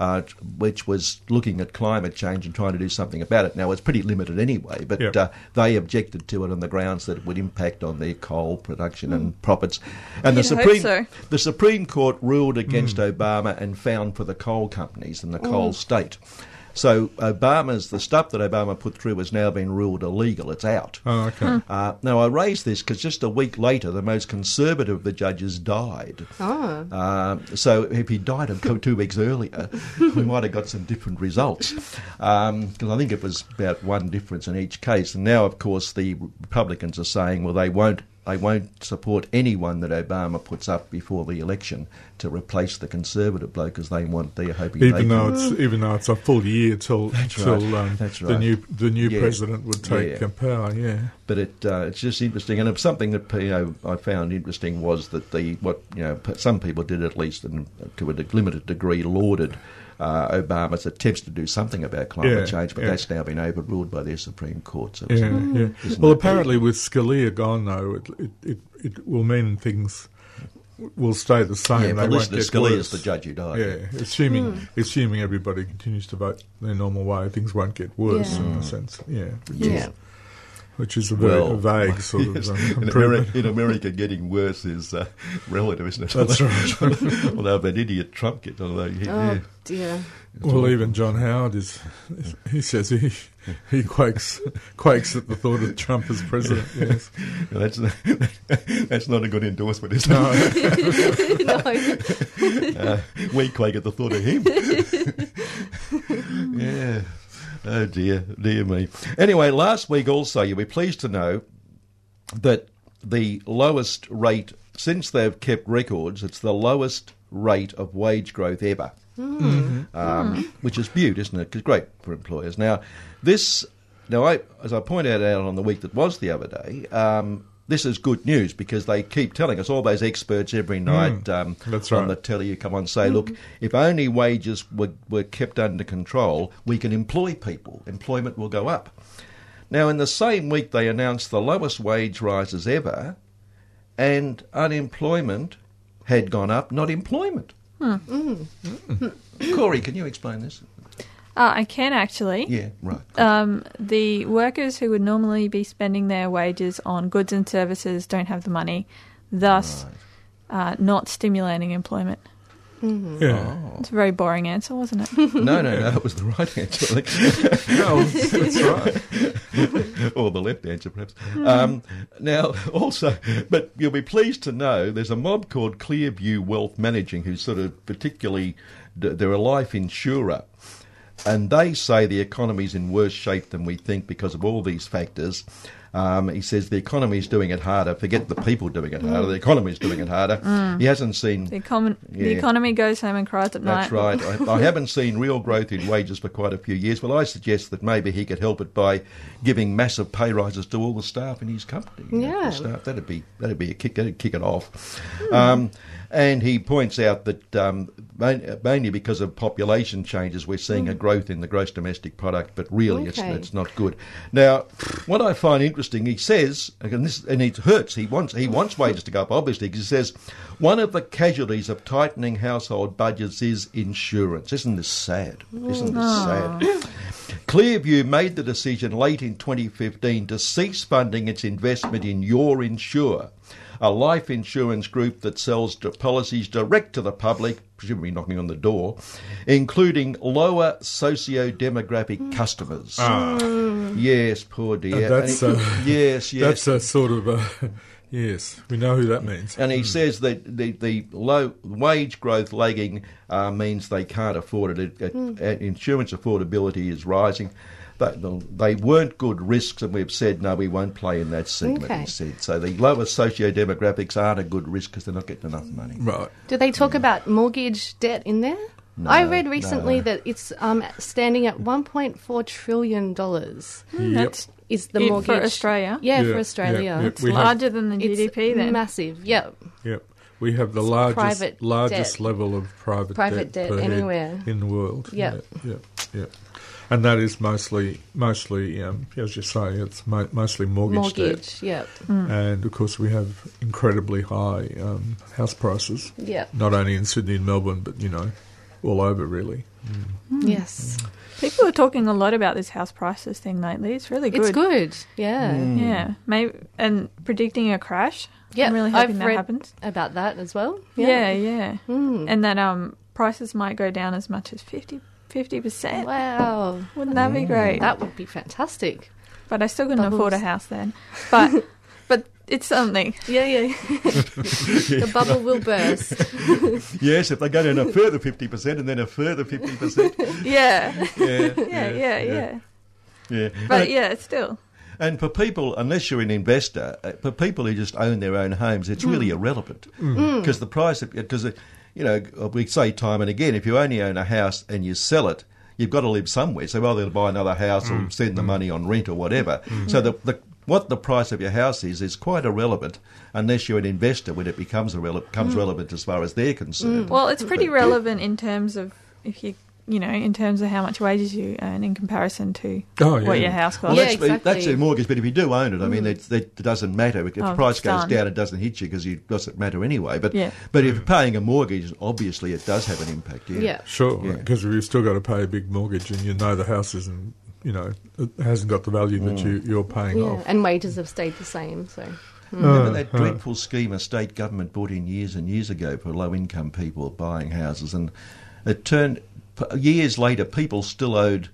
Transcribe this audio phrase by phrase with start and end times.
[0.03, 0.23] Uh,
[0.59, 3.55] which was looking at climate change and trying to do something about it.
[3.55, 5.17] Now, it's pretty limited anyway, but Yep.
[5.17, 8.57] uh, they objected to it on the grounds that it would impact on their coal
[8.57, 9.79] production and profits.
[10.25, 11.07] And the You'd hope Supreme so.
[11.31, 15.73] the Supreme Court ruled against Obama and found for the coal companies and the coal
[15.73, 16.19] state.
[16.75, 20.51] So Obama's the stuff that Obama put through has now been ruled illegal.
[20.51, 21.01] It's out.
[21.05, 21.61] Oh, okay.
[21.69, 25.13] Uh, now I raise this because just a week later, the most conservative of the
[25.13, 26.27] judges died.
[26.41, 26.87] Oh.
[26.91, 30.85] Um, so if he died a cou- two weeks earlier, we might have got some
[30.85, 31.73] different results.
[31.73, 35.15] Because I think it was about one difference in each case.
[35.15, 38.03] And now, of course, the Republicans are saying, well, they won't.
[38.25, 41.89] They won't support anyone that Obama puts up before the election
[42.19, 45.61] to replace the conservative bloke because they want they're hoping they Even though can- it's
[45.61, 47.75] even though it's a full year till till right.
[47.91, 49.19] um, That's the new the new Yeah.
[49.21, 50.27] president would take Yeah.
[50.27, 50.73] uh, power.
[50.73, 50.99] Yeah.
[51.27, 52.61] but it uh, it's just interesting.
[52.61, 56.61] And something that you know, I found interesting was that the what you know some
[56.61, 59.57] people did at least, and to a limited degree, lauded
[60.03, 62.91] uh, Obama's attempts to do something about climate Yeah, change, but yeah.
[62.91, 64.97] that's now been overruled by their Supreme Court.
[64.97, 65.69] So it's Yeah, not- yeah.
[65.85, 70.09] isn't Well, that- apparently with Scalia gone though, it it, it, it will mean things
[70.97, 71.81] will stay the same.
[71.81, 72.91] yeah, they but won't listen to get Scalia's worse.
[72.91, 73.59] the judge who died.
[73.61, 78.45] Yeah, assuming assuming everybody continues to vote their normal way, things won't get worse Yeah.
[78.45, 79.01] in a sense.
[79.07, 79.89] Yeah, which Yeah.
[80.83, 82.49] Is which is a very Well, vague sort of yes.
[82.49, 82.95] um, in, improvement.
[82.95, 85.07] America, in America, getting worse is uh,
[85.49, 86.11] relative, isn't it?
[86.13, 86.83] That's right.
[87.37, 89.39] although if an idiot Trump gets, although he, Oh yeah.
[89.65, 90.05] dear.
[90.41, 91.79] Well, even John Howard is.
[92.51, 93.13] He says he
[93.71, 94.41] he quakes
[94.77, 96.67] quakes at the thought of Trump as president.
[96.77, 97.11] Yes.
[97.51, 97.77] that's
[98.89, 100.11] that's not a good endorsement, is it?
[100.11, 100.33] No.
[102.75, 102.81] no.
[102.81, 103.01] uh,
[103.35, 104.43] we quake at the thought of him.
[106.59, 107.03] yeah.
[107.65, 108.89] Oh dear, dear me.
[109.19, 111.43] Anyway, last week also, you'll be pleased to know
[112.35, 112.67] that
[113.05, 118.93] the lowest rate, since they've kept records, it's the lowest rate of wage growth ever.
[119.95, 121.51] Um, which is beaut, isn't it?
[121.51, 122.57] 'Cause great for employers.
[122.59, 122.81] Now,
[123.23, 123.65] this,
[124.09, 127.45] now I, as I pointed out on the week that was the other day, um,
[127.69, 130.87] this is good news because they keep telling us all those experts every hmm.
[130.87, 132.09] night um, that's on right.
[132.09, 132.49] the telly.
[132.49, 133.65] You come on and say, look, mm-hmm.
[133.65, 137.83] if only wages were, were kept under control, we can employ people.
[137.87, 138.91] Employment will go up.
[139.71, 143.17] Now, in the same week, they announced the lowest wage rises ever,
[143.97, 145.57] and unemployment
[146.05, 147.55] had gone up, not employment.
[147.81, 148.43] Mm-hmm.
[148.93, 149.57] Mm.
[149.57, 150.63] Corey, can you explain this?
[151.37, 152.47] Uh, I can actually.
[152.47, 153.01] Yeah, right.
[153.19, 158.27] Um, the workers who would normally be spending their wages on goods and services don't
[158.27, 158.87] have the money,
[159.31, 159.87] thus
[160.51, 162.19] uh, not stimulating employment.
[162.83, 163.57] Yeah.
[163.79, 165.35] It's a very boring answer, wasn't it?
[165.35, 166.97] no, no, no, that was the right answer.
[167.73, 170.13] No, that's right.
[170.17, 171.15] or the left answer, perhaps.
[171.37, 171.83] Um,
[172.19, 173.17] now, also,
[173.51, 177.59] but you'll be pleased to know there's a mob called Clearview Wealth Managing who's sort
[177.59, 178.57] of particularly,
[178.97, 180.43] they're a life insurer.
[181.27, 184.87] And they say the economy's in worse shape than we think because of all these
[184.87, 185.45] factors.
[185.95, 187.95] Um, he says the economy is doing it harder.
[187.95, 189.27] Forget the people doing it harder.
[189.29, 190.77] The economy is doing it harder.
[190.79, 194.19] He hasn't seen The, econ- the economy goes home and cries at that's night.
[194.21, 194.49] That's right.
[194.49, 197.03] I, I haven't seen real growth in wages for quite a few years.
[197.03, 199.03] Well, I suggest that maybe he could help it by
[199.45, 202.07] giving massive pay rises to all the staff in his company.
[202.11, 202.51] you know, Yeah.
[202.51, 202.85] staff.
[202.85, 203.97] That'd be that'd be a kick.
[203.97, 204.99] That'd kick it off.
[205.31, 205.71] Um,
[206.11, 207.91] and he points out that um,
[208.23, 210.99] Uh, mainly because of population changes, we're seeing a mm.
[210.99, 213.33] growth in the gross domestic product, but really it's, Okay.
[213.33, 213.97] it's not good.
[214.31, 214.67] Now,
[215.07, 217.95] what I find interesting, he says, and, this, and it hurts.
[217.95, 220.13] He wants he wants wages to go up, obviously, because he says
[220.59, 224.53] one of the casualties of tightening household budgets is insurance.
[224.53, 225.45] Isn't this sad?
[225.53, 226.63] Isn't this sad?
[226.63, 226.89] Ah.
[227.47, 233.31] Clearview made the decision late in 2015 to cease funding its investment in Your Insure,
[233.83, 238.55] a life insurance group that sells policies direct to the public, presumably knocking on the
[238.57, 238.97] door,
[239.47, 242.99] including lower socio-demographic customers.
[243.97, 245.07] Yes, poor dear.
[245.07, 246.65] Uh, that's, And he- uh, yes, yes.
[246.65, 247.45] That's a sort of a.
[248.13, 249.57] Yes, we know who that means.
[249.57, 254.79] And he says that the, the low wage growth lagging uh, means they can't afford
[254.79, 255.01] it.
[255.01, 257.49] it, it uh, insurance affordability is rising.
[258.11, 261.85] They, they weren't good risks, and we've said no, we won't play in that segment.
[261.85, 262.01] Okay.
[262.01, 262.59] He said so.
[262.59, 265.97] The lower socio demographics aren't a good risk because they're not getting enough money.
[265.99, 266.29] Right.
[266.49, 268.59] Do they talk about mortgage debt in there?
[269.07, 270.03] I read recently no.
[270.03, 273.85] that it's um, standing at 1.4 trillion dollars.
[273.91, 274.23] Hmm, Yep.
[274.69, 275.99] That's the it mortgage for Australia.
[276.03, 276.83] Yeah, Yeah, for Australia.
[276.83, 277.07] yeah, yeah.
[277.07, 278.73] It's We have- larger than the It's GDP then.
[278.73, 279.25] massive.
[279.25, 279.57] Yep.
[279.85, 280.03] Yep.
[280.43, 282.21] We have the largest largest debt.
[282.21, 284.41] level of private, Private debt per head anywhere.
[284.47, 285.09] in the world.
[285.13, 285.45] Yep.
[285.65, 285.79] Yeah, yeah,
[286.21, 286.27] yeah.
[286.91, 291.27] And that is mostly mostly um, as you say, it's mo- mostly mortgage, debt.
[291.27, 291.63] Mortgage.
[291.63, 291.89] Yep.
[292.09, 293.29] And of course, we have
[293.63, 296.53] incredibly high um, house prices, Yep.
[296.55, 298.33] not only in Sydney and Melbourne, but you know,
[298.83, 299.65] all over really.
[300.31, 300.99] Yes.
[301.43, 303.93] People are talking a lot about this house prices thing lately.
[303.93, 304.41] It's really good.
[304.41, 304.97] It's good.
[305.17, 305.55] Yeah.
[305.63, 308.29] Yeah, maybe and predicting a crash.
[308.55, 309.75] Yeah, I'm really hoping I've that read happens.
[309.83, 310.79] about that as well.
[310.97, 312.27] Yeah, yeah, Mm.
[312.29, 315.01] and that um prices might go down as much as 50
[315.61, 316.07] percent.
[316.07, 316.81] Wow.
[316.95, 317.81] Wouldn't that be great?
[317.81, 319.11] That would be fantastic.
[319.49, 320.19] but I still couldn't Bubbles.
[320.19, 320.93] afford a house then.
[321.31, 321.65] But but
[322.53, 323.15] it's something.
[323.27, 323.67] Yeah, yeah.
[323.89, 326.13] the bubble will burst.
[327.03, 330.45] Yes, if they go down a further 50% and then a further 50%.
[330.45, 332.59] Yeah, Yeah, yeah, yeah, yeah.
[333.31, 333.49] yeah.
[333.69, 334.59] But And- yeah, still.
[334.99, 338.53] And for people, unless you're an investor, uh, for people who just own their own
[338.53, 339.33] homes, it's really hmm.
[339.33, 340.17] irrelevant hmm.
[340.17, 340.41] mm.
[340.41, 341.53] because the price because uh,
[341.95, 344.95] you know we say time and again, if you only own a house and you
[344.95, 345.45] sell it.
[345.77, 348.13] You've got to live somewhere, so either buy another house or mm.
[348.13, 348.47] spend the mm.
[348.47, 349.61] money on rent or whatever.
[349.65, 349.89] Mm-hmm.
[349.89, 352.99] So the, the what the price of your house is is quite irrelevant
[353.35, 355.59] unless you're an investor when it becomes irrele- becomes mm.
[355.59, 357.11] relevant as far as they're concerned.
[357.11, 358.93] Well, it's pretty But- relevant in terms of
[359.25, 359.55] if you
[359.89, 363.27] you know in terms of how much wages you earn in comparison to Oh, yeah.
[363.29, 363.99] what your house Well, costs.
[363.99, 364.53] Yeah, that's, exactly.
[364.53, 366.07] that's a mortgage, but if you do own it, I mean, mm.
[366.07, 367.27] it, it doesn't matter.
[367.27, 368.09] If the Oh, price goes done.
[368.09, 370.19] down, it doesn't hit you because it doesn't matter anyway.
[370.21, 370.51] But Yeah.
[370.71, 373.51] but if you're paying a mortgage, obviously it does have an impact.
[373.51, 373.61] Yeah.
[373.61, 373.81] Yeah.
[373.85, 374.33] Sure, Yeah.
[374.37, 377.35] because you've still got to pay a big mortgage, and you know the house isn't,
[377.65, 379.45] you know, it hasn't got the value that mm.
[379.45, 380.25] you, you're paying Yeah.
[380.25, 380.45] off.
[380.47, 381.89] And wages have stayed the same.
[381.89, 382.03] So.
[382.03, 382.17] Mm.
[382.53, 386.11] Remember Uh, that dreadful scheme a state government brought in years and years ago for
[386.13, 388.11] low income people buying houses, and
[388.67, 389.23] it turned p-
[389.77, 391.49] years later people still owed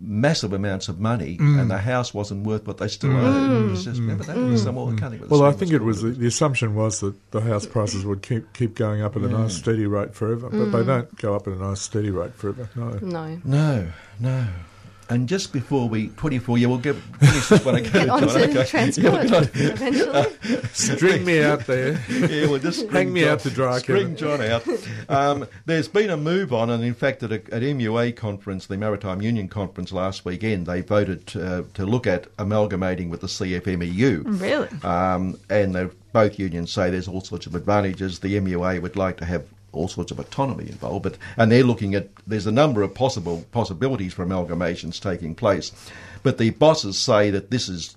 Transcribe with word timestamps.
massive 0.00 0.52
amounts 0.52 0.88
of 0.88 1.00
money, 1.00 1.36
Mm. 1.38 1.60
and 1.60 1.70
the 1.70 1.78
house 1.78 2.14
wasn't 2.14 2.46
worth 2.46 2.66
what 2.66 2.78
they 2.78 2.88
still 2.88 3.10
mm. 3.10 3.20
owed. 3.20 3.66
It 3.66 3.70
was 3.70 3.80
mm. 3.80 3.84
just, 3.84 4.00
remember 4.00 4.24
that? 4.24 4.36
It 4.36 4.44
was 4.44 4.60
mm. 4.60 4.64
some, 4.64 4.78
I 4.78 4.84
can't 4.96 5.00
think 5.10 5.22
what 5.22 5.28
the 5.28 5.34
Well, 5.34 5.44
I 5.44 5.52
think 5.52 5.72
it 5.72 5.82
was 5.82 6.02
the, 6.02 6.10
the 6.10 6.26
assumption 6.26 6.74
was 6.74 7.00
that 7.00 7.30
the 7.32 7.40
house 7.40 7.66
prices 7.66 8.04
would 8.04 8.22
keep 8.22 8.52
keep 8.52 8.74
going 8.74 9.02
up 9.02 9.16
at 9.16 9.22
a 9.22 9.28
nice 9.28 9.56
steady 9.56 9.86
rate 9.86 10.14
forever, 10.14 10.48
but 10.50 10.70
they 10.70 10.84
don't 10.84 11.16
go 11.16 11.34
up 11.34 11.48
at 11.48 11.54
a 11.54 11.56
nice 11.56 11.80
steady 11.80 12.10
rate 12.10 12.34
forever. 12.34 12.70
No. 12.76 12.90
No. 13.02 13.40
No, 13.44 13.88
no. 14.20 14.46
And 15.10 15.26
just 15.28 15.52
before 15.54 15.88
we, 15.88 16.08
24, 16.08 16.58
yeah, 16.58 16.66
we'll 16.66 16.78
get, 16.78 16.94
finish 16.96 17.48
this 17.48 17.64
one 17.64 17.76
again. 17.76 17.92
Get 17.92 18.08
on 18.10 18.20
John, 18.20 18.28
to 18.28 18.60
okay. 18.60 18.64
transport 18.64 19.30
eventually. 19.54 20.66
String 20.72 21.24
me 21.24 21.42
out 21.42 21.66
there. 21.66 21.98
Yeah, 22.10 22.48
we'll 22.48 22.58
just 22.58 22.88
Hang 22.90 23.12
me 23.12 23.20
John- 23.22 23.30
out 23.30 23.40
to 23.40 23.50
dry, 23.50 23.78
String 23.78 24.16
John 24.16 24.42
out. 24.42 24.66
Um, 25.08 25.46
there's 25.64 25.88
been 25.88 26.10
a 26.10 26.16
move 26.16 26.52
on, 26.52 26.68
and 26.68 26.84
in 26.84 26.92
fact, 26.94 27.22
at, 27.22 27.32
a, 27.32 27.36
at 27.36 27.62
MUA 27.62 28.16
conference, 28.16 28.66
the 28.66 28.76
Maritime 28.76 29.22
Union 29.22 29.48
conference 29.48 29.92
last 29.92 30.24
weekend, 30.26 30.66
they 30.66 30.82
voted 30.82 31.34
uh, 31.36 31.62
to 31.74 31.86
look 31.86 32.06
at 32.06 32.26
amalgamating 32.38 33.08
with 33.08 33.22
the 33.22 33.26
CFMEU. 33.26 34.40
Really? 34.40 34.68
Um, 34.82 35.38
and 35.48 35.74
they- 35.74 35.88
both 36.12 36.38
unions 36.38 36.72
say 36.72 36.90
there's 36.90 37.06
all 37.06 37.20
sorts 37.20 37.46
of 37.46 37.54
advantages. 37.54 38.18
The 38.18 38.34
MUA 38.40 38.80
would 38.82 38.96
like 38.96 39.18
to 39.18 39.24
have 39.26 39.44
all 39.72 39.88
sorts 39.88 40.10
of 40.10 40.18
autonomy 40.18 40.68
involved, 40.68 41.02
but 41.02 41.18
and 41.36 41.50
they're 41.50 41.64
looking 41.64 41.94
at 41.94 42.08
there's 42.26 42.46
a 42.46 42.52
number 42.52 42.82
of 42.82 42.94
possible 42.94 43.44
possibilities 43.52 44.14
for 44.14 44.24
amalgamations 44.24 45.00
taking 45.00 45.34
place, 45.34 45.72
but 46.22 46.38
the 46.38 46.50
bosses 46.50 46.98
say 46.98 47.30
that 47.30 47.50
this 47.50 47.68
is. 47.68 47.96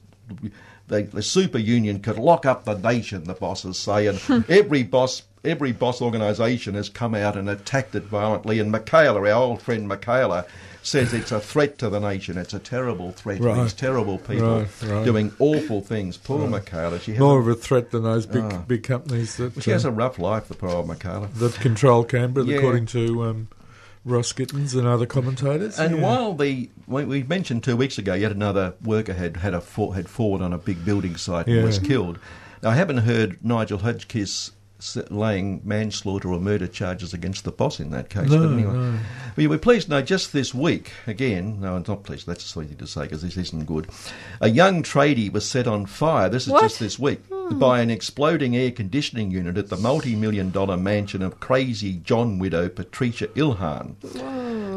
The, 0.88 1.04
the 1.04 1.22
super 1.22 1.58
union 1.58 2.02
could 2.02 2.18
lock 2.18 2.46
up 2.46 2.66
the 2.66 2.74
nation, 2.74 3.24
the 3.24 3.34
bosses 3.34 3.78
say, 3.78 4.08
and 4.08 4.20
every 4.50 4.84
boss, 4.84 5.22
every 5.46 5.72
boss 5.72 6.02
organisation 6.02 6.74
has 6.74 6.90
come 6.90 7.16
out 7.16 7.38
and 7.38 7.50
attacked 7.50 7.96
it 7.96 8.04
violently. 8.04 8.60
And 8.60 8.74
Michaela, 8.74 9.22
our 9.22 9.32
old 9.32 9.62
friend 9.62 9.88
Michaela, 9.88 10.46
says 10.84 11.14
it's 11.14 11.32
a 11.32 11.40
threat 11.40 11.78
to 11.78 11.90
the 11.90 12.00
nation. 12.00 12.38
It's 12.38 12.54
a 12.54 12.60
terrible 12.60 13.12
threat. 13.12 13.40
Right. 13.40 13.62
These 13.62 13.74
terrible 13.74 14.18
people 14.18 14.60
Right, 14.62 14.68
right. 14.84 15.06
doing 15.06 15.32
awful 15.40 15.82
things. 15.82 16.18
Poor 16.18 16.48
Michaela. 16.48 17.00
She 17.00 17.12
has 17.12 17.20
More 17.20 17.40
of 17.40 17.48
a 17.48 17.54
threat 17.56 17.92
than 17.92 18.04
those 18.04 18.26
big 18.26 18.44
Ah. 18.44 18.64
big 18.68 18.84
companies 18.84 19.38
that 19.38 19.56
well, 19.56 19.62
she 19.62 19.72
has 19.72 19.86
uh, 19.86 19.90
a 19.90 19.92
rough 19.92 20.18
life, 20.18 20.48
the 20.48 20.56
poor 20.56 20.70
old 20.72 20.88
Michaela. 20.88 21.28
that 21.36 21.54
control 21.56 22.04
Canberra, 22.04 22.46
Yeah. 22.48 22.58
according 22.58 22.88
to 22.88 23.24
um, 23.26 23.48
Ross 24.04 24.34
Gittins 24.34 24.74
and 24.74 24.88
other 24.88 25.06
commentators. 25.06 25.78
And 25.80 25.98
Yeah. 25.98 26.02
while 26.02 26.34
the 26.34 26.70
we, 26.88 27.06
we 27.06 27.24
mentioned 27.24 27.64
two 27.64 27.78
weeks 27.78 27.98
ago, 28.00 28.14
yet 28.16 28.32
another 28.32 28.74
worker 28.84 29.14
had 29.14 29.38
had 29.38 29.54
a 29.54 29.62
fall, 29.62 29.92
had 29.92 30.10
fallen 30.10 30.42
on 30.42 30.52
a 30.52 30.58
big 30.58 30.84
building 30.84 31.16
site 31.16 31.46
and 31.48 31.64
was 31.64 31.78
killed. 31.78 32.18
Now, 32.64 32.72
I 32.72 32.76
haven't 32.76 33.00
heard 33.00 33.38
Nigel 33.44 33.80
Hadgkiss 33.80 34.52
laying 35.12 35.62
manslaughter 35.64 36.30
or 36.34 36.40
murder 36.40 36.66
charges 36.68 37.14
against 37.14 37.44
the 37.44 37.52
boss 37.52 37.80
in 37.80 37.92
that 37.92 38.10
case. 38.10 38.30
No, 38.32 38.40
but 38.48 38.54
anyway, 38.54 38.74
no. 38.74 38.94
Well, 39.38 39.48
were 39.48 39.58
pleased 39.58 39.88
to 39.88 39.92
know 39.92 40.02
just 40.02 40.34
this 40.34 40.54
week, 40.54 40.92
again, 41.08 41.62
no, 41.62 41.76
I'm 41.76 41.86
not 41.88 42.04
pleased, 42.04 42.28
that's 42.28 42.44
a 42.44 42.48
silly 42.48 42.68
thing 42.68 42.78
to 42.78 42.88
say 42.88 43.04
because 43.04 43.22
this 43.22 43.38
isn't 43.38 43.66
good. 43.66 43.88
A 44.42 44.50
young 44.50 44.84
tradie 44.84 45.32
was 45.32 45.48
set 45.48 45.68
on 45.68 45.86
fire, 45.86 46.30
this 46.30 46.48
is 46.48 46.54
What? 46.54 46.64
just 46.64 46.80
this 46.80 47.00
week, 47.00 47.22
hmm. 47.32 47.58
by 47.58 47.80
an 47.82 47.90
exploding 47.90 48.56
air 48.56 48.72
conditioning 48.72 49.32
unit 49.32 49.58
at 49.58 49.70
the 49.70 49.78
multi 49.78 50.16
million 50.16 50.52
dollar 50.52 50.78
mansion 50.78 51.22
of 51.22 51.40
crazy 51.40 51.94
John 52.04 52.40
widow 52.40 52.68
Patricia 52.70 53.28
Ilhan. 53.28 53.96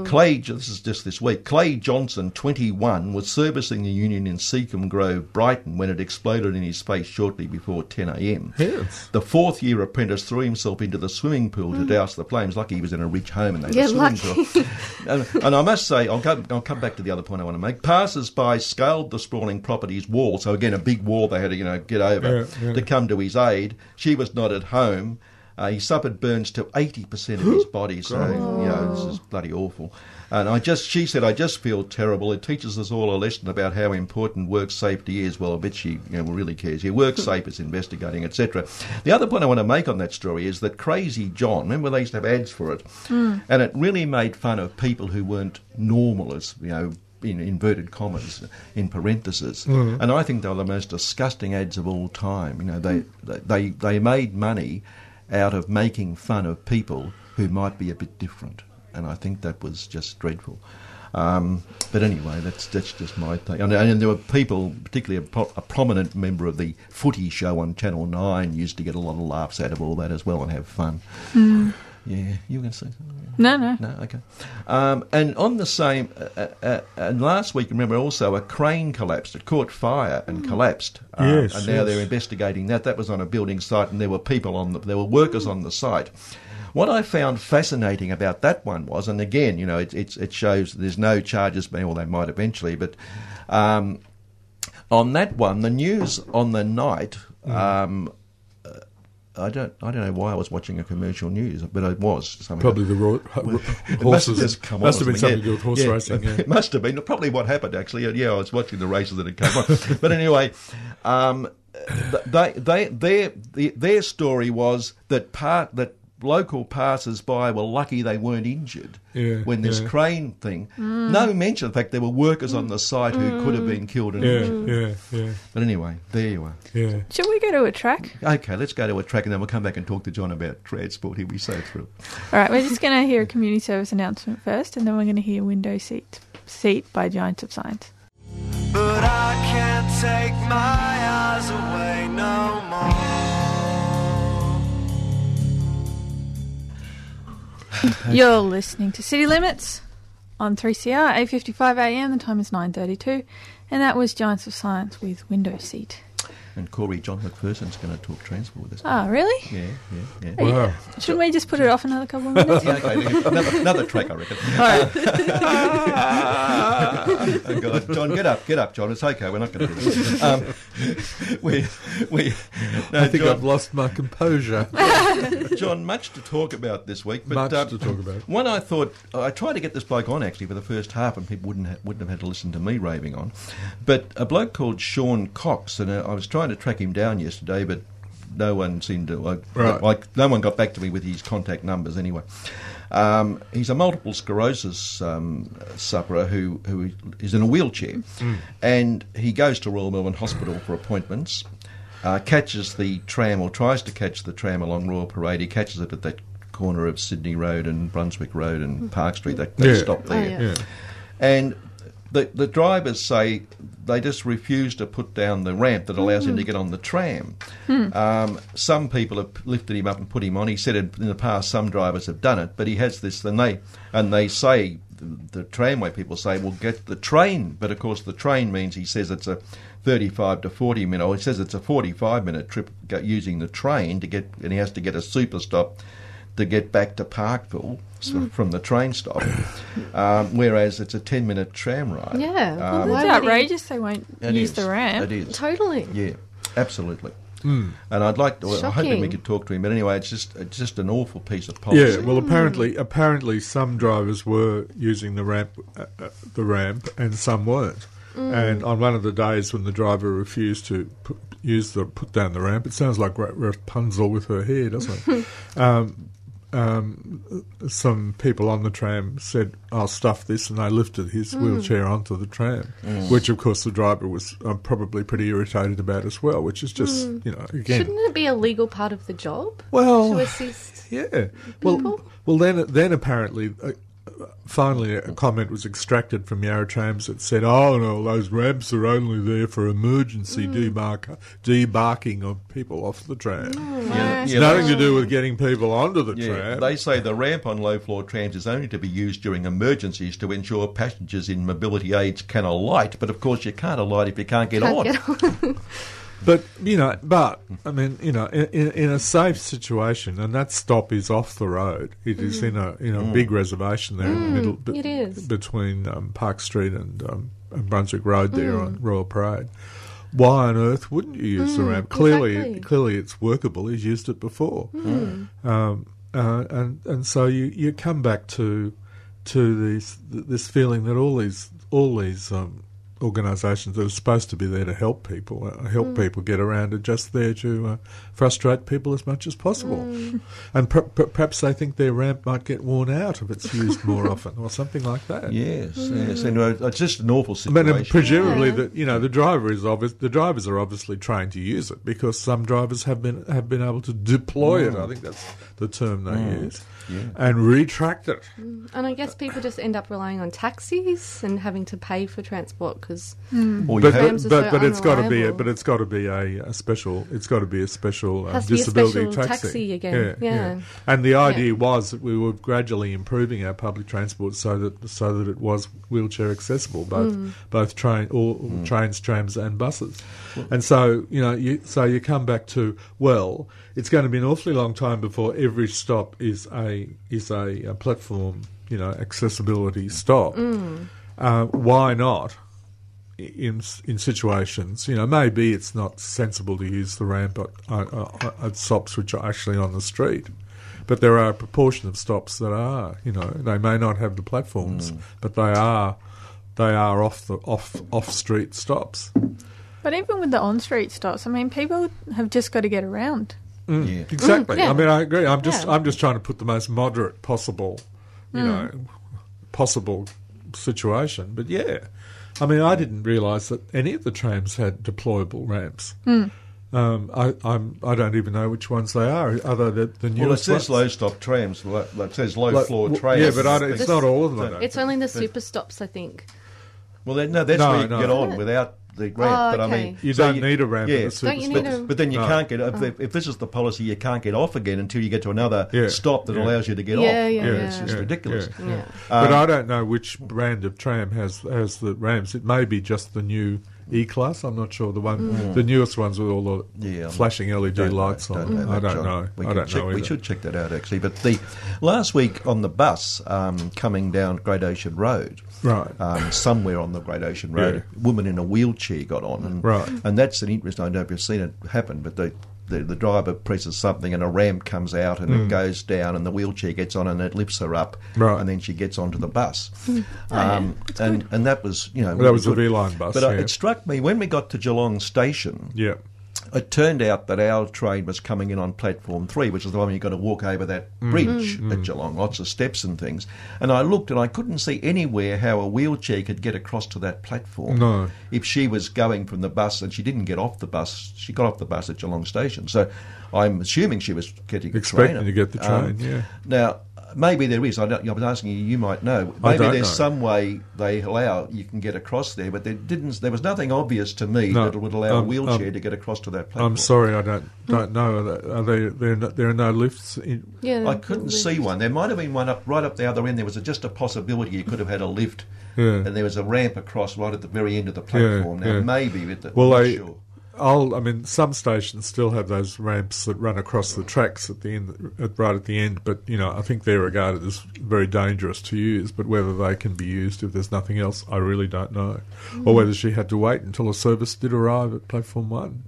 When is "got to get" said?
412.53-412.85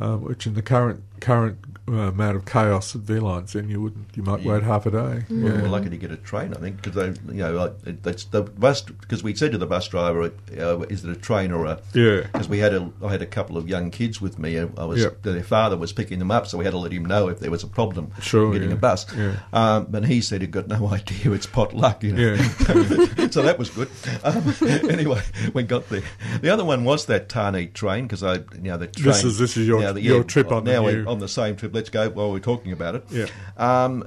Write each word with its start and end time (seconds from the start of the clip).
um, 0.00 0.22
which 0.22 0.46
in 0.46 0.54
the 0.54 0.62
current 0.62 1.02
current 1.20 1.58
uh, 1.64 1.71
amount 1.88 2.36
of 2.36 2.44
chaos 2.44 2.94
at 2.94 3.02
V 3.02 3.18
lines, 3.18 3.52
then 3.54 3.68
you 3.68 3.80
wouldn't. 3.82 4.06
You 4.14 4.22
might 4.22 4.42
Yeah. 4.42 4.52
wait 4.52 4.62
half 4.62 4.86
a 4.86 4.90
day. 4.90 4.96
Well, 4.98 5.24
Yeah. 5.28 5.62
we're 5.62 5.68
lucky 5.68 5.90
to 5.90 5.96
get 5.96 6.10
a 6.12 6.16
train, 6.16 6.54
I 6.54 6.60
think, 6.60 6.76
because 6.80 6.94
they, 6.94 7.06
you 7.34 7.40
know, 7.42 7.52
like, 7.52 8.02
that's 8.02 8.24
the 8.24 8.42
bus. 8.42 8.82
Because 8.82 9.22
we 9.22 9.34
said 9.34 9.52
to 9.52 9.58
the 9.58 9.66
bus 9.66 9.88
driver, 9.88 10.30
uh, 10.58 10.78
"Is 10.88 11.04
it 11.04 11.10
a 11.10 11.16
train 11.16 11.50
or 11.50 11.66
a?" 11.66 11.80
Yeah. 11.92 12.20
Because 12.32 12.48
we 12.48 12.58
had 12.58 12.72
a, 12.72 12.88
I 13.04 13.10
had 13.10 13.20
a 13.22 13.26
couple 13.26 13.56
of 13.58 13.68
young 13.68 13.90
kids 13.90 14.20
with 14.20 14.38
me. 14.38 14.56
and 14.56 14.72
I 14.78 14.84
was 14.84 15.06
their 15.22 15.42
father 15.42 15.76
was 15.76 15.92
picking 15.92 16.18
them 16.18 16.30
up, 16.30 16.46
so 16.46 16.56
we 16.58 16.64
had 16.64 16.70
to 16.72 16.78
let 16.78 16.92
him 16.92 17.04
know 17.04 17.28
if 17.28 17.40
there 17.40 17.50
was 17.50 17.62
a 17.62 17.66
problem 17.66 18.12
Sure, 18.20 18.52
getting 18.52 18.68
yeah. 18.70 18.74
a 18.74 18.78
bus. 18.78 19.06
Yeah. 19.16 19.36
Um, 19.52 19.88
and 19.92 20.06
he 20.06 20.20
said 20.20 20.40
he'd 20.42 20.50
got 20.52 20.68
no 20.68 20.86
idea. 20.92 21.32
It's 21.32 21.46
pot 21.46 21.74
luck, 21.74 22.04
you 22.04 22.12
know. 22.12 22.34
Yeah. 22.34 23.28
so 23.30 23.42
that 23.42 23.56
was 23.58 23.70
good. 23.70 23.88
Um, 24.22 24.54
anyway, 24.88 25.20
we 25.54 25.62
got 25.64 25.88
there. 25.88 26.02
The 26.40 26.50
other 26.50 26.64
one 26.64 26.84
was 26.84 27.06
that 27.06 27.28
Tarneet 27.28 27.72
train 27.72 28.04
because 28.04 28.22
I, 28.22 28.34
you 28.34 28.42
know, 28.70 28.76
the 28.76 28.86
train. 28.86 29.06
This 29.06 29.24
is- 29.24 29.38
this 29.38 29.56
is 29.56 29.66
your- 29.66 29.92
the- 29.92 30.00
your 30.00 30.22
trip 30.24 30.52
on 30.52 30.64
the 30.64 30.72
now 30.72 30.86
new- 30.86 31.04
on 31.06 31.18
the 31.18 31.28
same 31.28 31.56
trip. 31.56 31.71
Let's 31.72 31.90
go 31.90 32.08
while 32.10 32.30
we're 32.30 32.38
talking 32.40 32.72
about 32.72 32.94
it. 32.96 33.04
Yeah. 33.10 33.26
Um, 33.56 34.04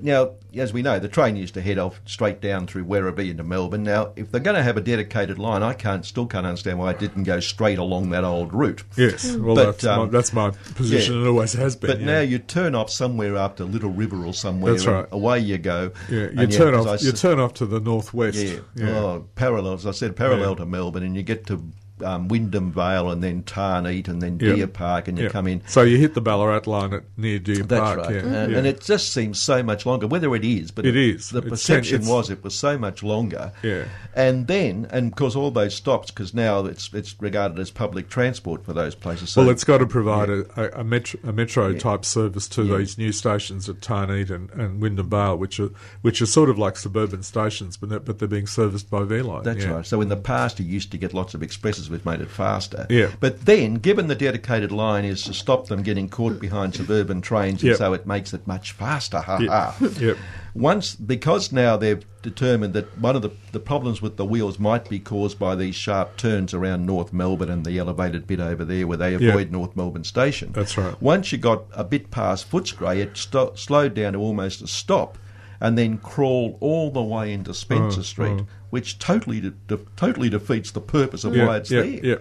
now, 0.00 0.32
as 0.56 0.72
we 0.72 0.82
know, 0.82 0.98
the 0.98 1.06
train 1.06 1.36
used 1.36 1.54
to 1.54 1.60
head 1.60 1.78
off 1.78 2.00
straight 2.06 2.40
down 2.40 2.66
through 2.66 2.86
Werribee 2.86 3.30
into 3.30 3.44
Melbourne. 3.44 3.84
Now, 3.84 4.12
if 4.16 4.32
they're 4.32 4.40
going 4.40 4.56
to 4.56 4.62
have 4.64 4.76
a 4.76 4.80
dedicated 4.80 5.38
line, 5.38 5.62
I 5.62 5.74
can't 5.74 6.04
still 6.04 6.26
can't 6.26 6.44
understand 6.44 6.80
why 6.80 6.90
it 6.90 6.98
didn't 6.98 7.22
go 7.22 7.38
straight 7.38 7.78
along 7.78 8.10
that 8.10 8.24
old 8.24 8.52
route. 8.52 8.82
Yes. 8.96 9.36
Well, 9.36 9.54
But, 9.54 9.64
that's, 9.66 9.84
my, 9.84 9.92
um, 9.94 10.10
that's 10.10 10.32
my 10.32 10.50
position. 10.74 11.14
yeah. 11.14 11.22
It 11.22 11.28
always 11.28 11.52
has 11.52 11.76
been. 11.76 11.90
But 11.90 12.00
yeah. 12.00 12.06
now 12.06 12.20
you 12.20 12.40
turn 12.40 12.74
off 12.74 12.90
somewhere 12.90 13.36
after 13.36 13.64
Little 13.64 13.90
River 13.90 14.24
or 14.26 14.34
somewhere. 14.34 14.72
That's 14.72 14.86
right. 14.86 15.06
Away 15.12 15.38
you 15.38 15.58
go. 15.58 15.92
Yeah, 16.10 16.30
you 16.32 16.48
turn 16.48 16.74
as 16.74 16.84
off. 16.86 17.00
I 17.00 17.04
You 17.06 17.12
turn 17.12 17.38
off 17.38 17.54
to 17.54 17.66
the 17.66 17.78
northwest. 17.78 18.38
Yeah. 18.38 18.58
yeah. 18.74 18.88
Oh, 18.90 19.28
parallel, 19.36 19.74
as 19.74 19.86
I 19.86 19.92
said, 19.92 20.16
parallel 20.16 20.50
Yeah. 20.50 20.56
to 20.56 20.66
Melbourne, 20.66 21.04
and 21.04 21.14
you 21.14 21.22
get 21.22 21.46
to 21.46 21.62
um, 22.04 22.28
Wyndham 22.28 22.72
Vale 22.72 23.10
and 23.10 23.22
then 23.22 23.42
Tarneet 23.42 24.08
and 24.08 24.20
then 24.20 24.38
Yeah. 24.40 24.54
Deer 24.54 24.66
Park, 24.66 25.08
and 25.08 25.16
you 25.18 25.24
Yeah. 25.24 25.30
come 25.30 25.46
in. 25.46 25.62
So 25.66 25.82
you 25.82 25.96
hit 25.98 26.14
the 26.14 26.20
Ballarat 26.20 26.66
line 26.66 26.92
at 26.92 27.04
near 27.16 27.38
Deer 27.38 27.62
That's 27.62 27.80
Park. 27.80 27.98
right, 27.98 28.10
Yeah. 28.14 28.20
and, 28.20 28.52
yeah. 28.52 28.58
and 28.58 28.66
it 28.66 28.80
just 28.82 29.12
seems 29.12 29.38
so 29.40 29.62
much 29.62 29.86
longer. 29.86 30.06
Whether 30.06 30.34
it 30.34 30.44
is, 30.44 30.70
but 30.70 30.84
It 30.86 30.96
is. 30.96 31.30
The 31.30 31.38
It's 31.38 31.48
perception 31.48 32.00
ten- 32.02 32.08
was 32.10 32.30
it 32.30 32.44
was 32.44 32.54
so 32.54 32.76
much 32.78 33.02
longer. 33.02 33.52
Yeah. 33.62 33.84
And 34.14 34.46
then, 34.46 34.86
and 34.90 35.12
of 35.12 35.16
course, 35.16 35.34
all 35.36 35.50
those 35.50 35.74
stops 35.74 36.10
because 36.10 36.34
now 36.34 36.64
it's 36.66 36.90
it's 36.92 37.14
regarded 37.20 37.58
as 37.58 37.70
public 37.70 38.08
transport 38.08 38.64
for 38.64 38.72
those 38.72 38.94
places. 38.94 39.30
So 39.30 39.42
well, 39.42 39.50
it's 39.50 39.64
got 39.64 39.78
to 39.78 39.86
provide 39.86 40.28
a, 40.30 40.44
a, 40.56 40.80
a 40.80 40.84
metro, 40.84 41.20
a 41.26 41.32
metro 41.32 41.68
Yeah. 41.68 41.78
type 41.78 42.04
service 42.04 42.48
to 42.48 42.64
Yeah. 42.64 42.78
these 42.78 42.98
new 42.98 43.12
stations 43.12 43.68
at 43.68 43.80
Tarneet 43.80 44.30
and, 44.30 44.50
and 44.50 44.80
Wyndham 44.80 45.08
Vale, 45.10 45.36
which 45.36 45.58
are 45.60 45.70
which 46.02 46.20
are 46.22 46.26
sort 46.26 46.50
of 46.50 46.58
like 46.58 46.76
suburban 46.76 47.22
stations, 47.22 47.76
but 47.76 47.88
they're, 47.88 48.00
but 48.00 48.18
they're 48.18 48.28
being 48.28 48.46
serviced 48.46 48.90
by 48.90 49.02
V 49.04 49.22
Line. 49.22 49.42
That's 49.42 49.64
yeah. 49.64 49.74
right. 49.76 49.86
So 49.86 50.00
in 50.00 50.08
the 50.08 50.16
past, 50.16 50.58
you 50.60 50.66
used 50.66 50.90
to 50.92 50.98
get 50.98 51.12
lots 51.14 51.34
of 51.34 51.42
expresses, 51.42 51.85
which 51.90 52.04
made 52.04 52.20
it 52.20 52.30
faster. 52.30 52.86
Yeah. 52.90 53.10
But 53.20 53.46
then, 53.46 53.74
given 53.74 54.06
the 54.08 54.14
dedicated 54.14 54.72
line 54.72 55.04
is 55.04 55.22
to 55.24 55.34
stop 55.34 55.66
them 55.68 55.82
getting 55.82 56.08
caught 56.08 56.40
behind 56.40 56.74
suburban 56.74 57.20
trains, 57.20 57.62
and 57.62 57.76
so 57.76 57.92
it 57.92 58.06
makes 58.06 58.32
it 58.34 58.46
much 58.46 58.72
faster. 58.72 59.20
Ha 59.20 59.38
Yep. 59.38 59.48
ha. 59.50 59.76
Yep. 60.00 60.16
Once, 60.54 60.94
because 60.94 61.52
now 61.52 61.76
they've 61.76 62.02
determined 62.22 62.72
that 62.72 62.98
one 62.98 63.14
of 63.14 63.20
the, 63.20 63.30
the 63.52 63.60
problems 63.60 64.00
with 64.00 64.16
the 64.16 64.24
wheels 64.24 64.58
might 64.58 64.88
be 64.88 64.98
caused 64.98 65.38
by 65.38 65.54
these 65.54 65.74
sharp 65.74 66.16
turns 66.16 66.54
around 66.54 66.86
North 66.86 67.12
Melbourne 67.12 67.50
and 67.50 67.64
the 67.64 67.78
elevated 67.78 68.26
bit 68.26 68.40
over 68.40 68.64
there 68.64 68.86
where 68.86 68.96
they 68.96 69.12
avoid 69.14 69.52
North 69.52 69.76
Melbourne 69.76 70.04
Station. 70.04 70.52
That's 70.52 70.78
right. 70.78 71.00
Once 71.02 71.30
you 71.30 71.36
got 71.38 71.64
a 71.74 71.84
bit 71.84 72.10
past 72.10 72.50
Footscray, 72.50 72.96
it 72.96 73.16
sto- 73.18 73.54
slowed 73.54 73.92
down 73.94 74.14
to 74.14 74.18
almost 74.18 74.62
a 74.62 74.66
stop. 74.66 75.18
And 75.60 75.76
then 75.78 75.98
crawl 75.98 76.56
all 76.60 76.90
the 76.90 77.02
way 77.02 77.32
into 77.32 77.54
Spencer 77.54 78.00
Oh, 78.00 78.02
Street, 78.02 78.40
oh. 78.40 78.46
which 78.70 78.98
totally 78.98 79.40
de- 79.40 79.50
de- 79.50 79.78
totally 79.96 80.28
defeats 80.28 80.70
the 80.72 80.80
purpose 80.80 81.24
of 81.24 81.34
yeah, 81.36 81.46
why 81.46 81.56
it's 81.58 81.70
yeah, 81.70 81.80
there. 81.82 81.90
yeah. 82.04 82.14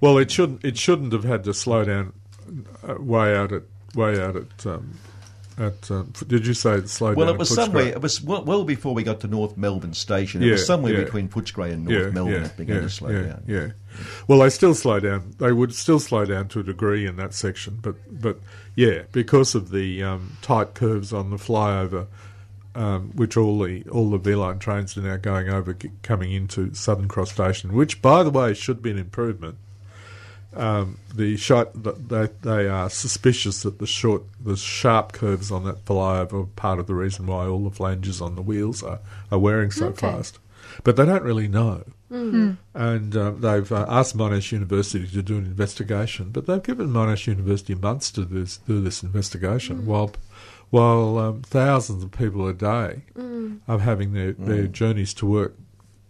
Well, 0.00 0.18
it 0.18 0.30
shouldn't. 0.30 0.64
It 0.64 0.76
shouldn't 0.76 1.12
have 1.12 1.24
had 1.24 1.44
to 1.44 1.54
slow 1.54 1.84
down 1.84 2.12
uh, 2.86 2.94
way 3.00 3.34
out 3.36 3.52
at 3.52 3.62
way 3.94 4.20
out 4.20 4.36
at. 4.36 4.66
Um, 4.66 4.98
at 5.58 5.90
um, 5.90 6.10
did 6.28 6.46
you 6.46 6.54
say 6.54 6.76
it 6.76 6.88
slowed 6.88 7.14
Well, 7.18 7.26
down? 7.26 7.34
it 7.34 7.38
was 7.38 7.54
somewhere. 7.54 7.84
It 7.88 8.00
was 8.00 8.22
well, 8.22 8.42
well 8.42 8.64
before 8.64 8.94
we 8.94 9.02
got 9.02 9.20
to 9.20 9.28
North 9.28 9.58
Melbourne 9.58 9.92
Station. 9.92 10.42
It 10.42 10.46
Yeah, 10.46 10.52
was 10.52 10.66
somewhere 10.66 10.94
yeah. 10.94 11.04
between 11.04 11.28
Footscray 11.28 11.72
and 11.72 11.84
North 11.84 12.14
Melbourne. 12.14 12.44
it 12.44 12.56
began 12.56 12.80
to 12.80 12.88
slow 12.88 13.12
down. 13.12 13.42
Yeah. 13.46 13.72
Well, 14.26 14.38
they 14.38 14.48
still 14.48 14.74
slow 14.74 14.98
down. 14.98 15.34
They 15.38 15.52
would 15.52 15.74
still 15.74 16.00
slow 16.00 16.24
down 16.24 16.48
to 16.48 16.60
a 16.60 16.62
degree 16.62 17.04
in 17.06 17.16
that 17.16 17.34
section, 17.34 17.78
but 17.82 17.96
but 18.10 18.38
yeah, 18.74 19.02
because 19.12 19.54
of 19.54 19.70
the 19.70 20.02
um, 20.02 20.38
tight 20.40 20.72
curves 20.72 21.12
on 21.12 21.28
the 21.28 21.36
flyover, 21.36 22.06
um, 22.74 23.10
which 23.14 23.36
all 23.36 23.58
the 23.58 23.84
all 23.90 24.10
the 24.10 24.18
V 24.18 24.34
line 24.34 24.58
trains 24.58 24.96
are 24.96 25.02
now 25.02 25.16
going 25.16 25.48
over, 25.48 25.76
coming 26.02 26.32
into 26.32 26.74
Southern 26.74 27.08
Cross 27.08 27.32
Station, 27.32 27.72
which 27.74 28.00
by 28.02 28.22
the 28.22 28.30
way 28.30 28.54
should 28.54 28.82
be 28.82 28.90
an 28.90 28.98
improvement. 28.98 29.56
Um, 30.54 30.98
the 31.14 31.38
shot 31.38 31.70
they, 32.08 32.28
they 32.42 32.68
are 32.68 32.90
suspicious 32.90 33.62
that 33.62 33.78
the 33.78 33.86
short, 33.86 34.22
the 34.38 34.56
sharp 34.56 35.12
curves 35.12 35.50
on 35.50 35.64
that 35.64 35.84
flyover 35.86 36.42
are 36.42 36.46
part 36.46 36.78
of 36.78 36.86
the 36.86 36.94
reason 36.94 37.26
why 37.26 37.46
all 37.46 37.64
the 37.64 37.70
flanges 37.70 38.20
on 38.20 38.34
the 38.34 38.42
wheels 38.42 38.82
are, 38.82 38.98
are 39.30 39.38
wearing 39.38 39.70
so 39.70 39.86
Okay. 39.86 40.12
fast. 40.12 40.38
But 40.84 40.96
they 40.96 41.06
don't 41.06 41.22
really 41.22 41.48
know. 41.48 41.84
And 42.74 43.16
um, 43.16 43.40
they've 43.40 43.72
uh, 43.72 43.86
asked 43.88 44.14
Monash 44.14 44.52
University 44.52 45.06
to 45.08 45.22
do 45.22 45.38
an 45.38 45.46
investigation, 45.46 46.28
but 46.30 46.46
they've 46.46 46.62
given 46.62 46.88
Monash 46.88 47.26
University 47.26 47.74
months 47.74 48.10
to 48.12 48.26
do 48.26 48.40
this, 48.40 48.58
do 48.58 48.82
this 48.82 49.02
investigation, 49.02 49.86
while 49.86 50.12
while 50.72 51.18
um, 51.18 51.42
thousands 51.42 52.02
of 52.02 52.10
people 52.10 52.48
a 52.48 52.54
day 52.54 53.02
are 53.68 53.78
having 53.78 54.14
their, 54.14 54.32
their 54.32 54.66
journeys 54.66 55.12
to 55.14 55.26
work 55.26 55.54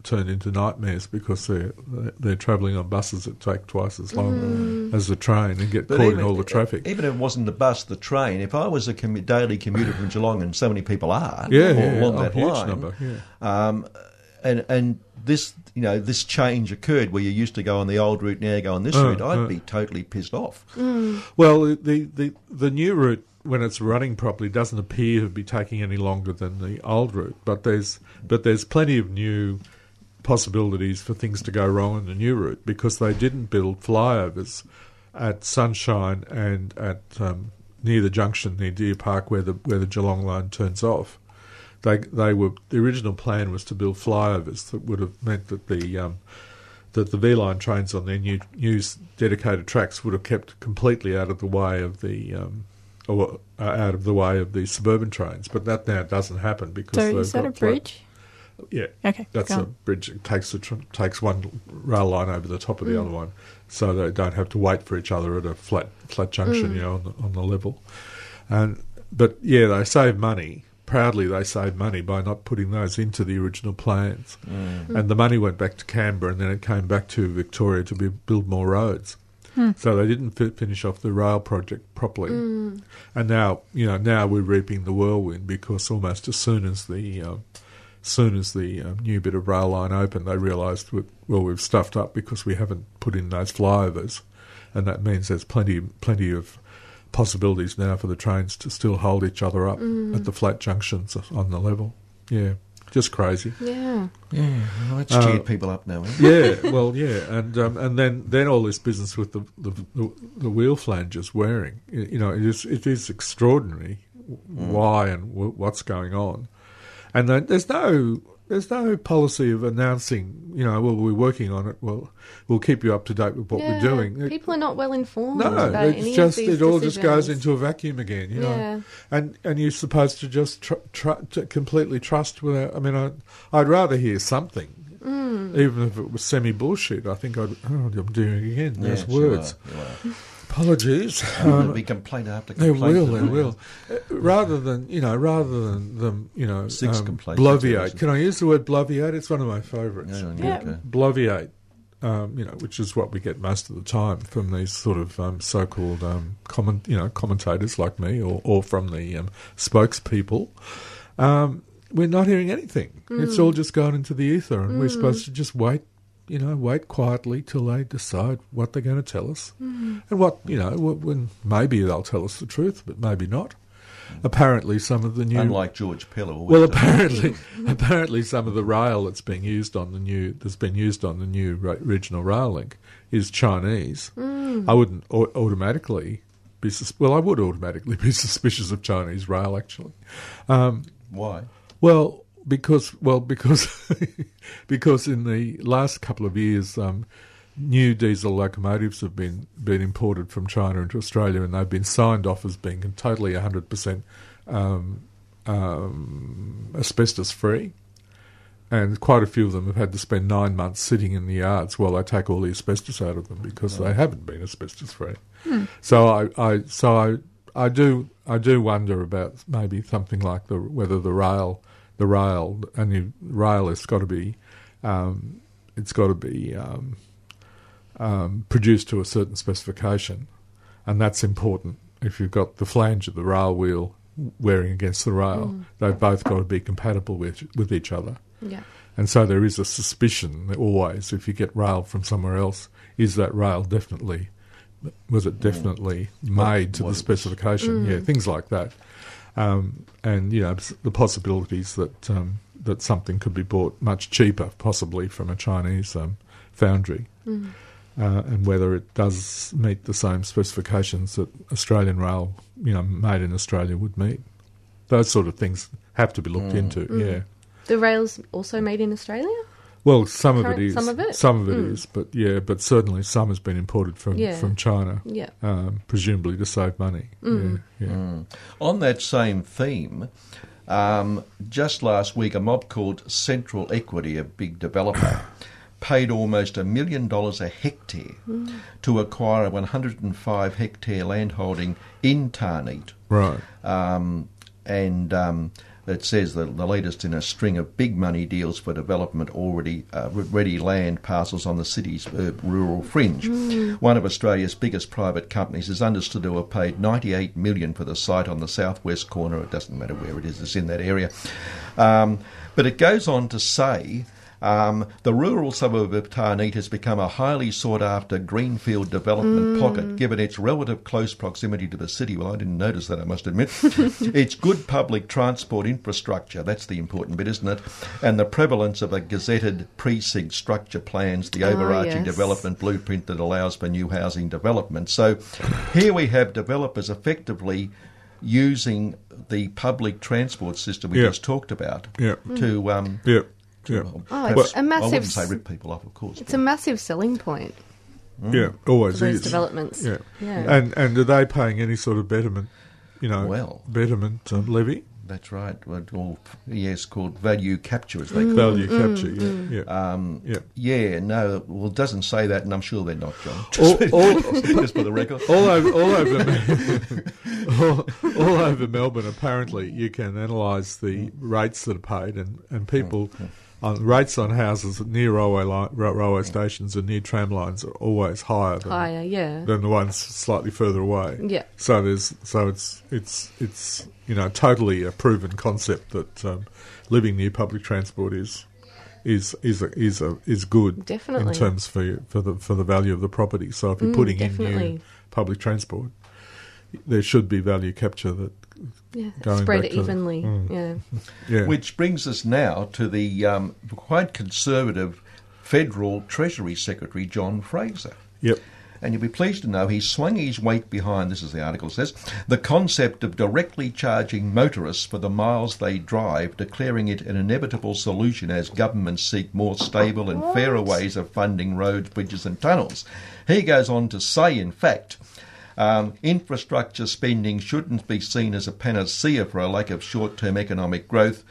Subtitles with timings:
[0.05, 1.73] turned into nightmares because they're
[2.19, 5.97] they're travelling on buses that take twice as long as the train and get But
[5.99, 6.87] caught even, in all the traffic.
[6.89, 8.41] Even if it wasn't the bus, the train.
[8.41, 11.71] If I was a commu- daily commuter from Geelong, and so many people are, yeah,
[11.73, 12.97] yeah, along a that huge line, number.
[13.01, 13.19] Yeah.
[13.69, 13.87] um,
[14.45, 17.99] and and this you know this change occurred where you used to go on the
[17.99, 19.21] old route, now you go on this Uh, route.
[19.21, 19.47] I'd uh.
[19.47, 20.65] be totally pissed off.
[21.37, 25.83] Well, the, the the new route, when it's running properly, doesn't appear to be taking
[25.83, 27.37] any longer than the old route.
[27.45, 29.61] But there's but there's plenty of new
[30.23, 34.65] possibilities for things to go wrong in the new route because they didn't build flyovers
[35.15, 39.87] at Sunshine and at um, near the junction near Deer Park where the where the
[39.87, 41.19] Geelong line turns off.
[41.83, 45.67] They they were the original plan was to build flyovers that would have meant that
[45.67, 46.19] the um,
[46.93, 48.81] that the V line trains on their new new
[49.17, 52.65] dedicated tracks would have kept completely out of the way of the um,
[53.13, 55.49] or uh, out of the way of the suburban trains.
[55.49, 58.03] But that now doesn't happen because So they've is that got a flat- bridge?
[58.71, 60.09] yeah, Okay, that's a bridge.
[60.09, 63.01] It takes the tr- takes one rail line over the top of the Mm.
[63.01, 63.33] other one,
[63.69, 66.75] so they don't have to wait for each other at a flat flat junction, Mm.
[66.77, 67.83] you know, on the, on the level.
[68.49, 70.65] And but yeah, they save money.
[70.87, 74.37] Proudly, they save money by not putting those into the original plans.
[74.47, 77.95] And the money went back to Canberra, and then it came back to Victoria to
[77.95, 79.17] be, build more roads.
[79.77, 82.31] So they didn't fi- finish off the rail project properly.
[83.15, 87.23] And now, you know, now we're reaping the whirlwind because almost as soon as the
[87.23, 87.45] um,
[88.03, 91.97] soon as the um, new bit of rail line opened, they realised, well, we've stuffed
[91.97, 94.23] up because we haven't put in those flyovers,
[94.75, 96.59] and that means there's plenty, plenty of
[97.13, 99.79] possibilities now for the trains to still hold each other up
[100.15, 101.95] at the flat junctions on the level.
[102.31, 102.55] Yeah,
[102.93, 103.53] just crazy.
[103.61, 104.09] Yeah.
[104.31, 106.05] Yeah, well, that's Uh, cheered people up now.
[106.05, 106.63] isn't it?
[106.65, 110.13] yeah, well, yeah, and um, and then, then all this business with the the, the,
[110.37, 113.99] the wheel flanges wearing, you know, it is it is extraordinary
[114.47, 116.47] why and w- what's going on,
[117.13, 118.21] and then there's no
[118.53, 122.11] there's no policy of announcing, you know, well we're working on it, well
[122.49, 123.73] we'll keep you up to date with what yeah.
[123.73, 124.21] we're doing.
[124.21, 126.79] It- People are not well informed no, about it's any just of these it all
[126.79, 128.55] just goes into a vacuum again, you know.
[128.57, 128.81] Yeah.
[129.11, 132.77] And and you're supposed to just tr- tr- to completely trust without.
[132.77, 133.13] I mean, I
[133.53, 134.69] I'd rather hear something,
[135.03, 135.59] Mm.
[135.59, 137.07] even if it was semi bullshit.
[137.07, 137.51] I think I'd.
[137.51, 138.77] Oh, I'm doing it again.
[138.79, 139.55] There's Yes, words.
[139.67, 139.75] are,
[140.07, 140.15] you are.
[140.53, 141.23] Apologies.
[141.39, 142.95] And there'll Um, be complaint after they complaint.
[142.95, 143.07] will.
[143.07, 143.59] They will.
[143.91, 147.41] Uh, Rather than you know, rather than them, you know, Six um, complaints.
[147.41, 147.99] bloviate.
[147.99, 149.15] Can I use the word bloviate?
[149.15, 150.57] It's one of my favourites Yeah, Yeah.
[150.59, 150.77] okay.
[150.89, 151.49] bloviate,
[152.03, 154.99] um, you know, which is what we get most of the time from these sort
[154.99, 159.29] of um, so-called um, comment, you know, commentators like me, or, or from the um,
[159.57, 160.49] spokespeople.
[161.19, 163.03] Um, we're not hearing anything.
[163.11, 165.83] It's all just gone into the ether, and we're supposed to just wait,
[166.29, 170.39] you know, wait quietly till they decide what they're going to tell us, and what
[170.47, 173.55] you know, wh- when maybe they'll tell us the truth, but maybe not.
[174.25, 176.45] Apparently, some of the new Unlike George Pell.
[176.45, 177.35] well, apparently,
[177.67, 181.19] apparently, some of the rail that's being used on the new that's been used on
[181.19, 182.77] the new ra- regional rail link
[183.11, 184.11] is Chinese.
[184.19, 186.21] I wouldn't au- automatically
[186.61, 187.15] be sus- well.
[187.15, 189.57] I would automatically be suspicious of Chinese rail.
[189.57, 189.93] Actually,
[190.49, 191.45] um, Why?
[191.81, 193.69] well, because well because
[194.67, 197.07] because in the last couple of years, um,
[197.57, 202.27] new diesel locomotives have been been imported from China into Australia, and they've been signed
[202.27, 204.05] off as being totally hundred percent
[204.47, 205.03] um,
[205.47, 207.73] um, asbestos free.
[208.71, 211.35] And quite a few of them have had to spend nine months sitting in the
[211.35, 214.95] yards while they take all the asbestos out of them because they haven't been asbestos
[214.95, 215.15] free.
[215.83, 217.17] So I, I so I,
[217.55, 221.61] I do I do wonder about maybe something like the whether the rail
[221.97, 224.37] the rail and the rail has got to be
[224.83, 225.41] um,
[225.77, 226.97] it's got to be um,
[227.99, 230.27] um, produced to a certain specification,
[230.87, 231.79] and that's important.
[232.03, 233.95] If you've got the flange of the rail wheel
[234.39, 235.61] wearing against the rail.
[235.79, 238.17] They've both got to be compatible with with each other.
[238.41, 238.63] Yeah.
[238.97, 242.69] And so there is a suspicion that always, if you get rail from somewhere else,
[242.99, 244.29] is that rail definitely,
[245.09, 247.87] was it definitely made to the was- specification?
[247.87, 248.73] Yeah, things like that.
[249.37, 254.51] Um, and, you know, the possibilities that, um, that something could be bought much cheaper,
[254.59, 256.17] possibly from a Chinese um,
[256.53, 257.07] foundry.
[257.99, 263.21] Uh, and whether it does meet the same specifications that Australian rail, you know, made
[263.23, 264.21] in Australia would meet.
[264.89, 267.21] Those sort of things have to be looked into, yeah.
[267.67, 269.29] The rail's also made in Australia?
[269.85, 270.75] Well, some of it is.
[270.75, 271.15] Some of it?
[271.17, 274.37] Some of it is, but yeah, but certainly some has been imported from Yeah.
[274.37, 275.31] from China, Yeah.
[275.43, 277.09] um, presumably to save money.
[277.23, 278.19] Yeah, yeah.
[278.61, 280.09] On that same theme,
[280.69, 285.21] um, just last week, a mob called Central Equity, a big developer,
[285.81, 288.15] paid almost a million dollars a hectare
[288.83, 291.75] to acquire a 105 hectare landholding
[292.05, 292.93] in Tarneet.
[293.09, 293.41] Right.
[293.65, 294.29] Um,
[294.65, 295.51] and um,
[295.87, 299.85] it says that the latest in a string of big money deals for development already
[299.93, 303.29] uh, ready land parcels on the city's uh, rural fringe.
[303.81, 307.97] One of Australia's biggest private companies is understood to have paid 98 million for the
[307.97, 309.43] site on the southwest corner.
[309.43, 311.11] It doesn't matter where it is; it's in that area.
[311.77, 312.21] Um,
[312.55, 314.05] but it goes on to say.
[314.43, 319.97] Um, the rural suburb of Tarneet has become a highly sought after greenfield development pocket
[319.97, 322.17] given its relative close proximity to the city.
[322.17, 323.51] Well, I didn't notice that, I must admit.
[323.65, 327.61] its good public transport infrastructure, that's the important bit, isn't it?
[328.03, 332.05] And the prevalence of a gazetted precinct structure plans, the overarching yes.
[332.05, 334.89] development blueprint that allows for new housing development.
[334.89, 335.19] So
[335.73, 337.71] here we have developers effectively
[338.21, 338.95] using
[339.29, 341.09] the public transport system we Yeah.
[341.09, 342.15] just talked about Yeah.
[342.37, 343.21] to um, Yeah.
[343.67, 343.83] Yeah.
[343.85, 346.21] Oh, perhaps- it's a massive I wouldn't say rip people off, of course.
[346.21, 347.55] It's a massive selling point
[348.23, 348.31] Yeah.
[348.31, 348.69] Mm.
[348.69, 349.23] Always for those is.
[349.23, 349.83] developments.
[349.85, 349.99] Yeah.
[350.21, 350.53] Yeah.
[350.53, 352.49] And and are they paying any sort of betterment?
[353.01, 353.63] You know, Well.
[353.67, 355.57] betterment um, levy, That's right.
[355.67, 359.11] Well, yes, called value capture, as they mm, call value mm, capture.
[359.11, 359.65] Yeah.
[359.65, 359.93] Yeah.
[359.93, 360.39] Um, yeah.
[360.55, 363.45] yeah, no, well, it doesn't say that, and I'm sure they're not, John.
[363.59, 365.21] All, all, Just for the record.
[365.29, 367.05] all over, all over,
[367.65, 367.89] all,
[368.23, 369.09] all over Melbourne.
[369.09, 373.11] Apparently, you can analyse the rates that are paid, and and people
[373.63, 377.71] on rates on houses near railway li- ra- railway stations and near tram lines are
[377.73, 379.45] always higher than, Higher, yeah.
[379.45, 381.19] than the ones slightly further away.
[381.23, 381.45] Yeah.
[381.57, 386.47] So there's so it's it's it's you know totally a proven concept that um,
[386.91, 388.47] living near public transport is.
[389.05, 391.27] Is is a, is a, is good Definitely.
[391.27, 393.51] in terms for for the for the value of the property.
[393.51, 395.91] So if you're Mm, putting in new public transport,
[396.87, 398.33] there should be value capture that
[398.95, 399.11] Yeah.
[399.37, 400.23] Spread it to- evenly.
[400.23, 400.51] Mm.
[400.51, 401.01] Yeah.
[401.29, 405.03] yeah Which brings us now to the um, quite conservative
[405.43, 407.95] Federal Treasury Secretary, John Fraser.
[408.21, 408.39] yep
[408.81, 411.71] And you'll be pleased to know he swung his weight behind, this is the article
[411.71, 411.93] says,
[412.27, 417.75] the concept of directly charging motorists for the miles they drive, declaring it an inevitable
[417.75, 422.85] solution as governments seek more stable and fairer ways of funding roads, bridges, and tunnels.
[423.27, 424.97] He goes on to say, in fact,
[425.57, 430.37] um, infrastructure spending shouldn't be seen as a panacea for a lack of short term
[430.37, 431.25] economic growth,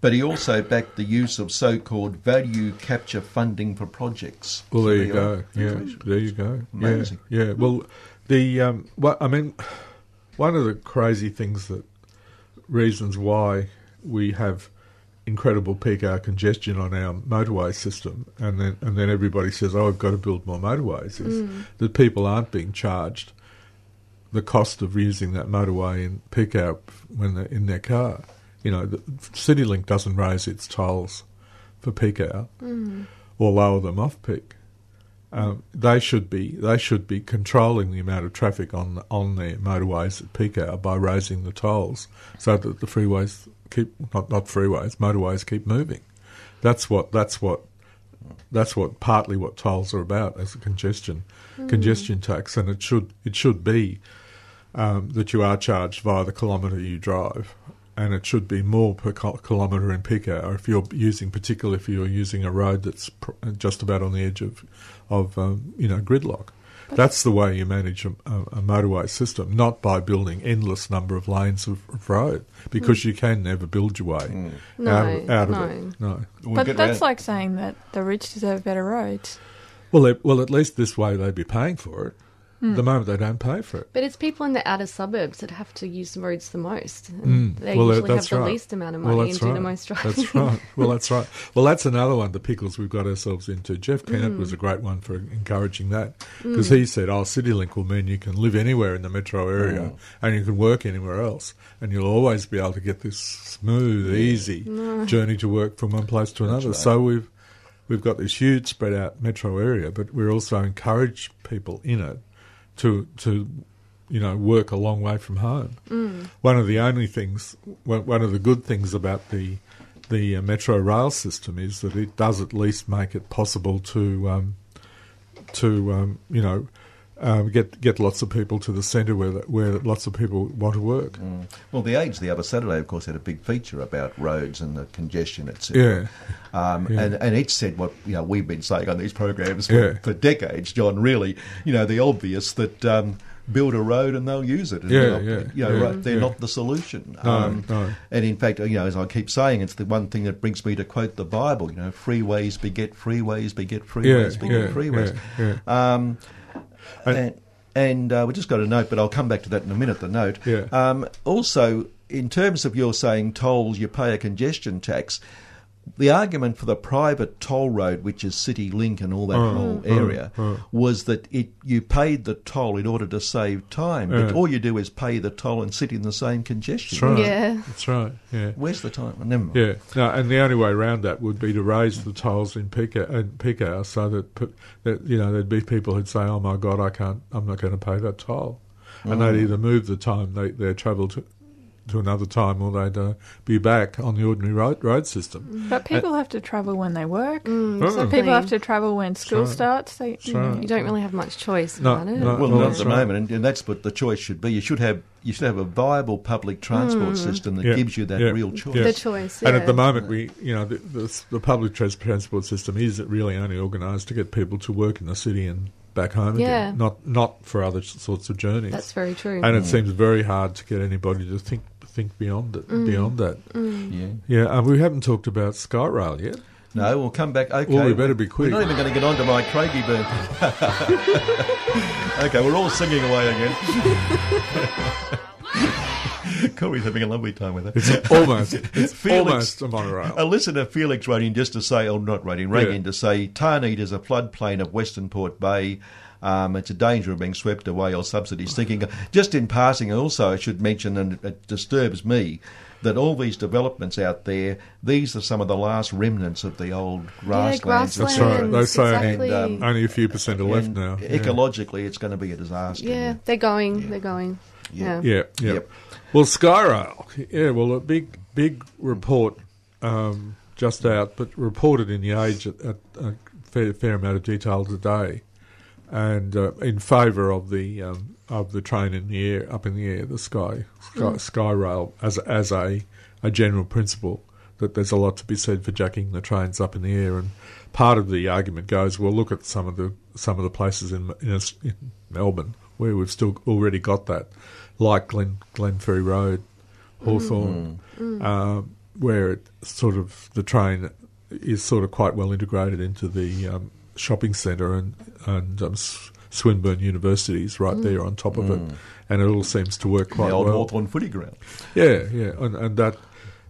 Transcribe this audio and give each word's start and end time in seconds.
but 0.00 0.12
he 0.12 0.22
also 0.22 0.62
backed 0.62 0.96
the 0.96 1.04
use 1.04 1.38
of 1.38 1.50
so 1.50 1.78
called 1.78 2.16
value 2.16 2.72
capture 2.72 3.20
funding 3.20 3.74
for 3.74 3.86
projects. 3.86 4.62
Well, 4.72 4.84
So 4.84 4.88
there 4.88 4.96
you 5.04 5.12
go. 5.12 5.44
Yeah, 5.54 5.80
there 6.04 6.18
you 6.18 6.32
go. 6.32 6.62
Amazing. 6.72 7.18
Yeah, 7.28 7.44
yeah. 7.44 7.52
Well, 7.52 7.84
the 8.28 8.60
um, 8.60 8.88
what 8.96 9.20
I 9.20 9.28
mean, 9.28 9.54
one 10.36 10.54
of 10.54 10.64
the 10.64 10.74
crazy 10.74 11.30
things 11.30 11.68
that 11.68 11.84
reasons 12.68 13.16
why 13.16 13.68
we 14.04 14.32
have 14.32 14.68
incredible 15.26 15.74
peak 15.74 16.02
hour 16.02 16.18
congestion 16.18 16.78
on 16.78 16.94
our 16.94 17.12
motorway 17.14 17.74
system, 17.74 18.26
and 18.38 18.60
then 18.60 18.76
and 18.80 18.96
then 18.96 19.10
everybody 19.10 19.50
says, 19.50 19.74
"Oh, 19.74 19.86
we've 19.86 19.98
got 19.98 20.12
to 20.12 20.16
build 20.16 20.46
more 20.46 20.58
motorways," 20.58 21.20
is 21.24 21.48
that 21.78 21.94
people 21.94 22.26
aren't 22.26 22.50
being 22.50 22.72
charged 22.72 23.32
the 24.32 24.42
cost 24.42 24.82
of 24.82 24.96
using 24.96 25.32
that 25.32 25.46
motorway 25.46 26.04
in 26.04 26.20
peak 26.30 26.54
hour 26.54 26.78
when 27.14 27.34
they're 27.34 27.46
in 27.46 27.66
their 27.66 27.78
car. 27.78 28.22
You 28.62 28.70
know, 28.70 28.86
the 28.86 28.98
CityLink 28.98 29.86
doesn't 29.86 30.16
raise 30.16 30.46
its 30.46 30.66
tolls 30.66 31.24
for 31.80 31.92
peak 31.92 32.20
hour 32.20 32.48
or 33.38 33.52
lower 33.52 33.80
them 33.80 33.98
off 33.98 34.20
peak. 34.22 34.54
Um, 35.30 35.62
they 35.74 36.00
should 36.00 36.30
be 36.30 36.52
they 36.52 36.78
should 36.78 37.06
be 37.06 37.20
controlling 37.20 37.92
the 37.92 38.00
amount 38.00 38.24
of 38.24 38.32
traffic 38.32 38.72
on 38.72 39.02
on 39.10 39.36
their 39.36 39.56
motorways 39.56 40.22
at 40.22 40.32
peak 40.32 40.56
hour 40.56 40.78
by 40.78 40.94
raising 40.96 41.44
the 41.44 41.52
tolls 41.52 42.08
so 42.38 42.56
that 42.56 42.80
the 42.80 42.86
freeways 42.86 43.46
keep 43.70 43.94
not 44.14 44.30
not 44.30 44.46
freeways 44.46 44.96
motorways 44.96 45.44
keep 45.46 45.66
moving. 45.66 46.00
That's 46.62 46.88
what 46.88 47.12
that's 47.12 47.42
what 47.42 47.60
that's 48.50 48.74
what 48.74 49.00
partly 49.00 49.36
what 49.36 49.58
tolls 49.58 49.92
are 49.92 50.00
about 50.00 50.40
as 50.40 50.54
a 50.54 50.58
congestion 50.58 51.24
congestion 51.66 52.20
tax, 52.20 52.56
and 52.56 52.68
it 52.68 52.82
should 52.82 53.12
it 53.24 53.36
should 53.36 53.62
be 53.62 54.00
um, 54.74 55.10
that 55.10 55.32
you 55.32 55.42
are 55.42 55.56
charged 55.56 56.00
via 56.00 56.24
the 56.24 56.32
kilometre 56.32 56.78
you 56.80 56.98
drive, 56.98 57.54
and 57.96 58.14
it 58.14 58.24
should 58.26 58.46
be 58.46 58.62
more 58.62 58.94
per 58.94 59.12
kilometre 59.12 59.92
in 59.92 60.02
peak 60.02 60.28
hour 60.28 60.54
if 60.54 60.68
you're 60.68 60.84
using, 60.92 61.30
particularly 61.30 61.80
if 61.80 61.88
you're 61.88 62.06
using 62.06 62.44
a 62.44 62.50
road 62.50 62.82
that's 62.82 63.08
pr- 63.08 63.32
just 63.56 63.82
about 63.82 64.02
on 64.02 64.12
the 64.12 64.22
edge 64.24 64.40
of 64.40 64.64
of 65.10 65.36
um, 65.38 65.74
you 65.78 65.88
know 65.88 65.98
gridlock. 65.98 66.48
That's 66.90 67.22
the 67.22 67.30
way 67.30 67.54
you 67.54 67.66
manage 67.66 68.06
a, 68.06 68.14
a, 68.24 68.40
a 68.40 68.62
motorway 68.62 69.10
system, 69.10 69.54
not 69.54 69.82
by 69.82 70.00
building 70.00 70.42
endless 70.42 70.88
number 70.88 71.16
of 71.16 71.28
lanes 71.28 71.66
of, 71.66 71.86
of 71.90 72.08
road, 72.08 72.46
because 72.70 73.04
you 73.04 73.12
can 73.12 73.42
never 73.42 73.66
build 73.66 73.98
your 73.98 74.08
way 74.08 74.52
No, 74.78 74.90
out, 74.90 75.08
of, 75.18 75.28
out 75.30 75.50
no. 75.50 75.62
of 75.64 75.70
it. 75.70 76.00
No. 76.00 76.20
We'll 76.44 76.54
but 76.54 76.66
that's 76.78 76.78
round- 76.78 77.00
like 77.02 77.20
saying 77.20 77.56
that 77.56 77.74
the 77.92 78.02
rich 78.02 78.32
deserve 78.32 78.64
better 78.64 78.84
roads. 78.86 79.38
Well, 79.92 80.02
they, 80.04 80.14
well, 80.22 80.40
at 80.40 80.48
least 80.48 80.78
this 80.78 80.96
way 80.96 81.14
they'd 81.14 81.34
be 81.34 81.44
paying 81.44 81.76
for 81.76 82.06
it. 82.06 82.14
At 82.60 82.74
the 82.74 82.82
moment, 82.82 83.06
they 83.06 83.16
don't 83.16 83.38
pay 83.38 83.62
for 83.62 83.78
it. 83.78 83.90
But 83.92 84.02
it's 84.02 84.16
people 84.16 84.44
in 84.44 84.52
the 84.52 84.66
outer 84.68 84.86
suburbs 84.86 85.38
that 85.38 85.50
have 85.52 85.72
to 85.74 85.86
use 85.86 86.14
the 86.14 86.20
roads 86.20 86.50
the 86.50 86.58
most. 86.58 87.12
Mm. 87.16 87.56
They 87.56 87.76
Well, 87.76 87.86
usually 87.88 88.08
that's 88.08 88.28
have 88.30 88.38
the 88.38 88.42
right. 88.44 88.50
least 88.52 88.72
amount 88.72 88.96
of 88.96 89.02
Well, 89.02 89.16
money 89.18 89.30
and 89.30 89.34
that's 89.34 89.38
do 89.40 89.46
the 89.46 89.52
right. 89.54 89.62
most 89.62 89.86
driving. 89.86 90.12
That's 90.12 90.34
right. 90.34 90.60
Well, 90.76 90.88
that's 90.88 91.10
right. 91.10 91.26
Well, 91.54 91.64
that's 91.64 91.86
another 91.86 92.16
one, 92.16 92.32
the 92.32 92.40
pickles 92.40 92.76
we've 92.76 92.88
got 92.88 93.06
ourselves 93.06 93.48
into. 93.48 93.78
Jeff 93.78 94.04
Kennett 94.04 94.32
Mm. 94.32 94.38
was 94.38 94.52
a 94.52 94.56
great 94.56 94.80
one 94.80 95.00
for 95.00 95.14
encouraging 95.14 95.90
that 95.90 96.14
because 96.42 96.68
he 96.68 96.84
said, 96.84 97.08
oh, 97.08 97.22
CityLink 97.22 97.76
will 97.76 97.84
mean 97.84 98.08
you 98.08 98.18
can 98.18 98.32
live 98.34 98.56
anywhere 98.56 98.94
in 98.96 99.02
the 99.02 99.08
metro 99.08 99.48
area 99.48 99.80
Mm. 99.80 99.96
and 100.22 100.34
you 100.34 100.42
can 100.44 100.56
work 100.56 100.84
anywhere 100.84 101.22
else 101.22 101.54
and 101.80 101.92
you'll 101.92 102.06
always 102.10 102.44
be 102.46 102.58
able 102.58 102.72
to 102.72 102.80
get 102.80 103.00
this 103.02 103.18
smooth, 103.18 104.14
easy 104.14 104.62
journey 105.06 105.36
to 105.36 105.48
work 105.48 105.76
from 105.76 105.90
one 105.90 106.06
place 106.06 106.32
to 106.32 106.44
another. 106.44 106.68
right. 106.70 106.76
So 106.76 107.00
we've 107.00 107.28
we've 107.88 108.02
got 108.02 108.18
this 108.18 108.40
huge 108.40 108.66
spread 108.66 108.92
out 108.92 109.22
metro 109.22 109.58
area, 109.58 109.90
but 109.90 110.12
we're 110.12 110.30
also 110.30 110.60
encourage 110.62 111.30
people 111.48 111.80
in 111.84 112.00
it 112.00 112.18
to 112.78 113.06
to 113.18 113.48
you 114.08 114.20
know 114.20 114.36
work 114.36 114.70
a 114.70 114.76
long 114.76 115.02
way 115.02 115.18
from 115.18 115.36
home. 115.36 115.76
One 116.40 116.58
of 116.58 116.66
the 116.66 116.78
only 116.78 117.06
things, 117.06 117.56
one 117.84 118.06
one 118.06 118.22
of 118.22 118.32
the 118.32 118.38
good 118.38 118.64
things 118.64 118.94
about 118.94 119.28
the 119.30 119.58
the 120.08 120.36
uh, 120.36 120.42
metro 120.42 120.78
rail 120.78 121.10
system 121.10 121.58
is 121.58 121.82
that 121.82 121.94
it 121.94 122.16
does 122.16 122.40
at 122.40 122.52
least 122.54 122.88
make 122.88 123.14
it 123.14 123.28
possible 123.28 123.78
to 123.80 124.28
um, 124.30 124.56
to 125.52 125.92
um, 125.92 126.18
you 126.30 126.42
know. 126.42 126.68
Um, 127.20 127.50
get 127.50 127.80
get 127.80 127.98
lots 127.98 128.22
of 128.22 128.30
people 128.30 128.60
to 128.60 128.70
the 128.70 128.82
centre 128.82 129.16
where 129.16 129.30
the, 129.30 129.40
where 129.48 129.72
lots 129.80 130.06
of 130.06 130.12
people 130.12 130.46
want 130.46 130.74
to 130.74 130.80
work. 130.80 131.14
Mm. 131.18 131.46
Well, 131.72 131.82
the 131.82 131.96
Age 131.96 132.20
the 132.20 132.30
other 132.30 132.44
Saturday, 132.44 132.78
of 132.78 132.86
course, 132.86 133.06
had 133.06 133.16
a 133.16 133.18
big 133.20 133.40
feature 133.42 133.80
about 133.80 134.16
roads 134.18 134.60
and 134.60 134.76
the 134.76 134.84
congestion, 134.92 135.48
etc. 135.48 136.08
Yeah, 136.54 136.72
Um, 136.74 136.86
Yeah. 136.88 137.00
and, 137.00 137.14
and 137.14 137.36
it 137.36 137.50
said 137.50 137.76
what 137.76 137.92
you 138.06 138.12
know 138.12 138.22
we've 138.22 138.46
been 138.46 138.62
saying 138.62 138.88
on 138.88 138.98
these 138.98 139.12
programs 139.12 139.66
for, 139.66 139.72
Yeah. 139.72 139.98
for 140.02 140.12
decades, 140.12 140.72
John. 140.72 141.00
Really, 141.00 141.36
you 141.64 141.72
know, 141.72 141.84
the 141.86 141.98
obvious 141.98 142.52
that 142.52 142.84
um, 142.84 143.18
build 143.50 143.74
a 143.74 143.80
road 143.80 144.14
and 144.14 144.28
they'll 144.28 144.44
use 144.44 144.72
it. 144.72 144.84
Yeah, 144.84 144.88
they're 145.00 145.10
not, 145.10 145.22
yeah, 145.24 145.30
You 145.54 145.64
know, 145.64 145.76
yeah, 145.76 145.82
right, 145.86 146.02
they're 146.02 146.14
yeah. 146.14 146.20
not 146.20 146.38
the 146.38 146.48
solution. 146.48 147.16
No, 147.24 147.30
Um, 147.30 147.64
no. 147.68 147.90
And 148.10 148.24
in 148.24 148.36
fact, 148.36 148.60
you 148.60 148.68
know, 148.78 148.86
as 148.86 148.94
I 148.96 149.06
keep 149.06 149.28
saying, 149.30 149.62
it's 149.62 149.74
the 149.74 149.86
one 149.86 150.06
thing 150.08 150.24
that 150.24 150.40
brings 150.40 150.64
me 150.66 150.76
to 150.76 150.84
quote 150.84 151.16
the 151.16 151.24
Bible. 151.24 151.70
You 151.72 151.78
know, 151.78 151.90
freeways 151.90 152.60
beget 152.60 152.94
freeways 152.94 153.54
beget 153.54 153.86
freeways 153.86 154.38
beget 154.38 154.70
freeways. 154.70 155.16
Um, 155.66 156.18
And- 157.04 157.40
and 157.74 158.12
uh, 158.12 158.24
we 158.26 158.34
just 158.34 158.48
got 158.48 158.58
a 158.58 158.66
note, 158.66 158.90
but 158.90 158.98
I'll 158.98 159.08
come 159.08 159.28
back 159.28 159.42
to 159.42 159.48
that 159.50 159.62
in 159.62 159.70
a 159.70 159.74
minute. 159.74 160.00
The 160.00 160.08
note. 160.08 160.38
Yeah. 160.44 160.64
Um, 160.72 161.06
also, 161.24 161.86
in 162.08 162.28
terms 162.28 162.64
of 162.64 162.74
your 162.74 162.92
saying 162.92 163.34
tolls, 163.34 163.78
you 163.78 163.86
pay 163.86 164.12
a 164.14 164.18
congestion 164.18 164.80
tax. 164.80 165.20
The 165.96 166.10
argument 166.10 166.58
for 166.58 166.66
the 166.66 166.76
private 166.76 167.40
toll 167.40 167.70
road, 167.70 168.04
which 168.04 168.24
is 168.24 168.34
City 168.34 168.70
Link 168.70 169.00
and 169.00 169.14
all 169.14 169.26
that 169.28 169.36
Oh, 169.38 169.54
whole 169.54 169.82
oh, 169.84 169.88
area, 169.96 170.32
oh. 170.36 170.60
was 170.72 171.04
that 171.04 171.26
it 171.30 171.48
you 171.64 171.80
paid 171.80 172.24
the 172.24 172.34
toll 172.34 172.76
in 172.76 172.86
order 172.86 173.06
to 173.06 173.20
save 173.20 173.68
time. 173.70 174.10
But 174.10 174.28
Yeah. 174.28 174.32
all 174.32 174.48
you 174.48 174.58
do 174.58 174.76
is 174.78 174.90
pay 174.90 175.18
the 175.18 175.30
toll 175.30 175.62
and 175.62 175.72
sit 175.72 175.92
in 175.92 176.02
the 176.02 176.12
same 176.12 176.42
congestion. 176.42 176.98
That's 176.98 177.02
right. 177.02 177.26
Yeah. 177.26 177.62
That's 177.66 177.88
right. 177.88 178.12
Yeah. 178.32 178.50
Where's 178.56 178.80
the 178.82 178.90
time? 178.90 179.14
Never 179.24 179.44
mind. 179.44 179.56
Yeah, 179.56 179.74
no, 179.96 180.10
and 180.10 180.28
the 180.30 180.38
only 180.38 180.56
way 180.56 180.70
around 180.70 181.02
that 181.02 181.22
would 181.22 181.38
be 181.38 181.52
to 181.52 181.62
raise 181.62 182.04
the 182.04 182.12
tolls 182.12 182.56
in 182.56 182.68
peak 182.68 182.96
uh, 182.96 183.06
in 183.06 183.30
peak 183.38 183.62
hour, 183.62 183.84
so 183.84 184.08
that, 184.08 184.34
that 184.84 185.06
you 185.06 185.16
know 185.18 185.32
there'd 185.32 185.48
be 185.48 185.60
people 185.60 185.94
who'd 185.94 186.08
say, 186.08 186.20
"Oh 186.20 186.40
my 186.40 186.56
God, 186.56 186.80
I 186.80 186.90
can't, 186.90 187.22
I'm 187.32 187.46
not 187.46 187.58
going 187.60 187.72
to 187.72 187.78
pay 187.78 187.98
that 187.98 188.18
toll," 188.18 188.60
and 189.04 189.20
they'd 189.22 189.40
either 189.42 189.56
move 189.58 189.86
the 189.86 189.96
time 189.96 190.34
they 190.34 190.50
they 190.50 190.74
travel 190.74 191.08
to 191.08 191.24
to 191.88 191.98
another 191.98 192.26
time, 192.26 192.62
or 192.62 192.70
they'd 192.72 192.98
uh, 192.98 193.14
be 193.44 193.58
back 193.58 193.98
on 193.98 194.14
the 194.16 194.24
ordinary 194.24 194.54
road 194.54 194.82
road 194.84 195.06
system. 195.06 195.66
But 195.68 195.84
people 195.84 196.14
have 196.14 196.28
to 196.30 196.40
travel 196.40 196.74
when 196.76 196.94
they 196.94 197.04
work. 197.04 197.44
Mm, 197.44 197.82
Oh. 197.82 197.86
exactly. 197.86 198.18
People 198.20 198.32
have 198.34 198.46
to 198.46 198.58
travel 198.58 198.96
when 198.96 199.14
school 199.14 199.40
right. 199.40 199.48
starts. 199.48 199.96
They, 199.96 200.12
That's 200.12 200.26
you 200.28 200.34
know, 200.34 200.48
right. 200.50 200.62
You 200.62 200.68
don't 200.68 200.84
really 200.84 201.00
have 201.00 201.12
much 201.12 201.36
choice 201.38 201.80
No, 201.80 201.94
about 201.94 202.08
it. 202.08 202.18
no. 202.18 202.26
Well, 202.26 202.38
Well, 202.38 202.50
not 202.60 202.70
at 202.72 202.78
the 202.78 202.84
right. 202.86 202.96
moment, 202.98 203.18
and, 203.18 203.30
and 203.30 203.44
that's 203.44 203.66
what 203.66 203.82
the 203.82 203.90
choice 203.90 204.18
should 204.18 204.40
be. 204.40 204.52
You 204.52 204.60
should 204.60 204.78
have 204.80 205.02
you 205.24 205.32
should 205.32 205.46
have 205.46 205.58
a 205.58 205.64
viable 205.64 206.16
public 206.16 206.60
transport 206.60 207.16
system 207.18 207.56
that 207.56 207.64
Yeah, 207.64 207.74
gives 207.74 207.96
you 207.96 208.06
that 208.06 208.20
yeah, 208.20 208.28
real 208.30 208.52
choice. 208.52 208.74
yeah. 208.76 208.84
The 208.84 208.92
choice. 208.92 209.42
And 209.42 209.56
at 209.56 209.66
the 209.66 209.74
moment, 209.74 210.06
we 210.06 210.30
you 210.40 210.54
know 210.54 210.64
the, 210.64 210.76
the, 210.76 211.22
the 211.30 211.40
public 211.40 211.74
transport 211.74 212.44
system 212.44 212.76
is 212.76 213.02
really 213.02 213.36
only 213.36 213.58
organised 213.58 214.08
to 214.08 214.14
get 214.14 214.30
people 214.30 214.58
to 214.58 214.72
work 214.72 215.00
in 215.00 215.06
the 215.08 215.16
city 215.16 215.46
and 215.46 215.70
back 215.94 216.12
home 216.12 216.38
Yeah. 216.38 216.68
again, 216.68 216.78
not 216.78 217.04
not 217.06 217.44
for 217.44 217.64
other 217.64 217.82
sorts 217.82 218.30
of 218.30 218.36
journeys. 218.36 218.72
That's 218.72 218.92
very 218.92 219.14
true. 219.14 219.40
and 219.42 219.56
it 219.56 219.64
seems 219.66 219.90
very 219.90 220.22
hard 220.22 220.54
to 220.56 220.64
get 220.64 220.80
anybody 220.80 221.28
to 221.28 221.38
think 221.38 221.62
think 221.98 222.16
beyond 222.16 222.54
it. 222.54 222.68
Mm. 222.68 222.86
Beyond 222.86 223.18
that, 223.18 223.48
mm. 223.54 224.20
Yeah. 224.28 224.42
yeah. 224.44 224.56
And 224.58 224.64
we 224.68 224.78
haven't 224.78 225.02
talked 225.02 225.26
about 225.26 225.54
SkyRail 225.54 226.20
yet. 226.22 226.36
No, 226.74 226.96
we'll 226.96 227.10
come 227.10 227.32
back. 227.32 227.50
Okay. 227.50 227.74
Well, 227.74 227.86
we 227.86 227.92
better 227.94 228.14
be 228.14 228.28
quick. 228.28 228.52
We're 228.52 228.58
quick. 228.64 228.68
not 228.68 228.72
even 228.72 228.76
going 228.76 228.94
to 228.94 228.94
get 228.94 229.02
on 229.02 229.16
to 229.16 229.24
my 229.24 229.42
Craigieburn. 229.42 230.04
okay, 232.24 232.40
we're 232.44 232.54
all 232.54 232.70
singing 232.70 233.02
away 233.02 233.26
again. 233.26 233.56
Corey's 236.56 236.84
having 236.84 237.02
a 237.02 237.06
lovely 237.06 237.32
time 237.32 237.54
with 237.54 237.66
it. 237.66 237.74
It's 237.74 238.10
almost 238.12 238.54
it's 238.54 238.92
Felix- 239.04 239.28
almost 239.28 239.62
a 239.62 239.68
monorail. 239.68 240.14
A 240.16 240.24
listener, 240.24 240.64
Felix, 240.66 241.08
wrote 241.08 241.22
in 241.22 241.34
just 241.34 241.52
to 241.54 241.62
say, 241.62 241.88
or 241.88 241.98
not 241.98 242.24
wrote 242.24 242.38
in, 242.38 242.48
rang 242.50 242.66
Yeah. 242.66 242.72
in 242.74 242.84
to 242.84 242.92
say, 242.92 243.26
Tarneet 243.26 243.78
is 243.80 243.90
a 243.90 243.98
floodplain 243.98 244.60
of 244.60 244.72
Western 244.72 245.08
Port 245.08 245.40
Bay. 245.40 245.80
Um, 246.22 246.56
it's 246.56 246.70
a 246.70 246.74
danger 246.74 247.12
of 247.12 247.18
being 247.18 247.34
swept 247.34 247.68
away 247.68 247.94
or 247.94 248.04
subsidies 248.04 248.54
sinking. 248.54 248.82
Just 249.12 249.34
in 249.34 249.46
passing, 249.46 249.92
also, 249.92 250.32
I 250.32 250.36
should 250.36 250.60
mention, 250.60 250.96
and 250.96 251.24
it 251.24 251.46
disturbs 251.46 252.04
me, 252.04 252.40
that 252.82 252.96
all 252.96 253.16
these 253.16 253.36
developments 253.36 253.98
out 253.98 254.24
there, 254.24 254.58
these 254.82 255.16
are 255.16 255.20
some 255.20 255.40
of 255.40 255.48
the 255.48 255.56
last 255.56 255.92
remnants 255.92 256.44
of 256.44 256.58
the 256.58 256.70
old 256.72 257.04
yeah, 257.04 257.56
grasslands. 257.58 257.96
That's 257.96 258.18
right. 258.18 258.28
grasslands. 258.28 258.52
They 258.52 258.64
say- 258.64 258.96
exactly. 258.96 259.30
And, 259.30 259.62
um, 259.62 259.68
Only 259.68 259.84
a 259.84 259.88
few 259.88 260.08
percent 260.08 260.40
are 260.40 260.44
left 260.44 260.68
now. 260.68 260.96
Yeah. 261.00 261.08
Ecologically, 261.08 261.86
it's 261.86 261.98
going 261.98 262.12
to 262.12 262.16
be 262.16 262.32
a 262.32 262.36
disaster. 262.36 262.86
yeah, 262.86 263.14
they're 263.24 263.36
going. 263.36 263.90
They're 263.90 264.00
going. 264.00 264.38
Yeah. 264.72 265.00
Yeah. 265.02 265.14
Yeah, 265.14 265.22
yeah. 265.40 265.52
Yep. 265.54 265.70
Well, 266.12 266.24
Skyrail, 266.24 267.28
yeah. 267.30 267.50
Well, 267.50 267.72
a 267.72 267.80
big, 267.80 268.18
big 268.34 268.64
report 268.78 269.38
um, 269.82 270.36
just 270.56 270.84
out, 270.86 271.16
but 271.16 271.36
reported 271.36 271.90
in 271.90 272.00
the 272.00 272.12
Age 272.12 272.46
at, 272.46 272.60
at 272.60 272.76
a 273.00 273.14
fair, 273.42 273.72
fair 273.72 273.94
amount 273.94 274.16
of 274.16 274.22
detail 274.22 274.64
today, 274.64 275.22
and 275.90 276.36
uh, 276.36 276.52
in 276.54 276.78
favour 276.78 277.30
of 277.30 277.50
the 277.50 277.82
um, 277.82 278.16
of 278.28 278.52
the 278.52 278.60
train 278.60 278.94
in 278.94 279.08
the 279.08 279.26
air, 279.26 279.52
up 279.52 279.66
in 279.66 279.74
the 279.74 279.86
air, 279.86 280.04
the 280.04 280.18
sky, 280.18 280.64
sky 280.80 281.00
Skyrail 281.12 281.92
as 282.02 282.18
as 282.18 282.52
a 282.52 282.82
a 283.22 283.30
general 283.30 283.64
principle. 283.64 284.22
That 284.58 284.74
there's 284.74 284.90
a 284.90 284.96
lot 284.96 285.16
to 285.18 285.24
be 285.24 285.36
said 285.36 285.64
for 285.64 285.70
jacking 285.70 286.10
the 286.10 286.20
trains 286.20 286.60
up 286.60 286.74
in 286.74 286.82
the 286.82 286.92
air, 286.92 287.16
and 287.16 287.30
part 287.72 287.96
of 287.96 288.10
the 288.10 288.26
argument 288.26 288.66
goes, 288.66 288.98
well, 288.98 289.12
look 289.12 289.30
at 289.30 289.44
some 289.44 289.68
of 289.68 289.76
the 289.76 289.92
some 290.16 290.36
of 290.36 290.42
the 290.42 290.50
places 290.50 290.90
in 290.92 291.12
in, 291.20 291.34
Aus- 291.34 291.54
in 291.62 291.92
Melbourne 292.10 292.54
where 292.78 292.96
we've 292.96 293.10
still 293.10 293.36
already 293.46 293.78
got 293.78 294.06
that, 294.06 294.28
like 294.78 295.08
Glen 295.08 295.38
Glenferrie 295.54 296.04
Road, 296.04 296.42
Hawthorn, 297.04 297.80
um, 298.22 298.74
where 298.98 299.32
it 299.32 299.46
sort 299.62 299.96
of 299.96 300.30
the 300.34 300.42
train 300.42 300.90
is 301.30 301.62
sort 301.62 301.84
of 301.84 301.90
quite 301.90 302.14
well 302.14 302.32
integrated 302.32 302.80
into 302.80 303.06
the 303.08 303.48
um, 303.48 303.70
shopping 303.98 304.34
centre 304.34 304.74
and 304.74 304.94
and 305.26 305.60
um, 305.62 305.72
S- 305.72 306.10
Swinburne 306.30 306.80
University's 306.80 307.58
right 307.58 307.80
there 307.80 308.04
on 308.04 308.14
top 308.16 308.36
of 308.36 308.50
it, 308.50 308.60
and 309.08 309.22
it 309.22 309.26
all 309.26 309.42
seems 309.44 309.76
to 309.78 309.88
work 309.88 310.10
quite 310.10 310.28
the 310.28 310.34
old 310.34 310.46
well. 310.46 310.56
Hawthorn 310.58 310.86
footy 310.86 311.08
ground. 311.08 311.36
Yeah, 311.74 312.04
yeah, 312.12 312.32
and, 312.38 312.54
and 312.54 312.76
that, 312.76 312.96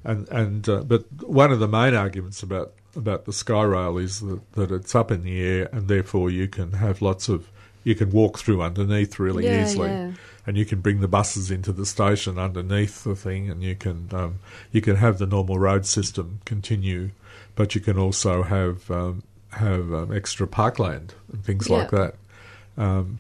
and 0.04 0.28
and 0.28 0.68
uh, 0.68 0.82
but 0.84 1.04
one 1.22 1.50
of 1.52 1.58
the 1.58 1.68
main 1.68 1.94
arguments 1.94 2.42
about 2.42 2.72
about 2.96 3.24
the 3.26 3.32
Skyrail 3.32 4.00
is 4.02 4.20
that, 4.20 4.52
that 4.52 4.70
it's 4.70 4.94
up 4.94 5.10
in 5.10 5.22
the 5.22 5.42
air, 5.42 5.68
and 5.72 5.88
therefore 5.88 6.30
you 6.30 6.46
can 6.48 6.72
have 6.72 7.02
lots 7.02 7.28
of 7.28 7.48
you 7.84 7.94
can 7.96 8.10
walk 8.10 8.38
through 8.38 8.62
underneath 8.62 9.18
really 9.18 9.44
Yeah, 9.44 9.64
easily, 9.64 9.88
yeah. 9.88 10.12
and 10.46 10.56
you 10.56 10.64
can 10.64 10.80
bring 10.80 11.00
the 11.00 11.08
buses 11.08 11.50
into 11.50 11.72
the 11.72 11.86
station 11.86 12.38
underneath 12.38 13.02
the 13.02 13.16
thing, 13.16 13.50
and 13.50 13.62
you 13.62 13.74
can 13.74 14.08
um, 14.12 14.38
you 14.70 14.80
can 14.80 14.96
have 14.96 15.18
the 15.18 15.26
normal 15.26 15.58
road 15.58 15.84
system 15.84 16.40
continue, 16.44 17.10
but 17.56 17.74
you 17.74 17.80
can 17.80 17.98
also 17.98 18.44
have 18.44 18.88
um, 18.90 19.22
have 19.50 19.92
um, 19.92 20.14
extra 20.14 20.46
parkland 20.46 21.14
and 21.32 21.44
things 21.44 21.68
like 21.70 21.90
that. 21.90 22.14
Um, 22.76 23.18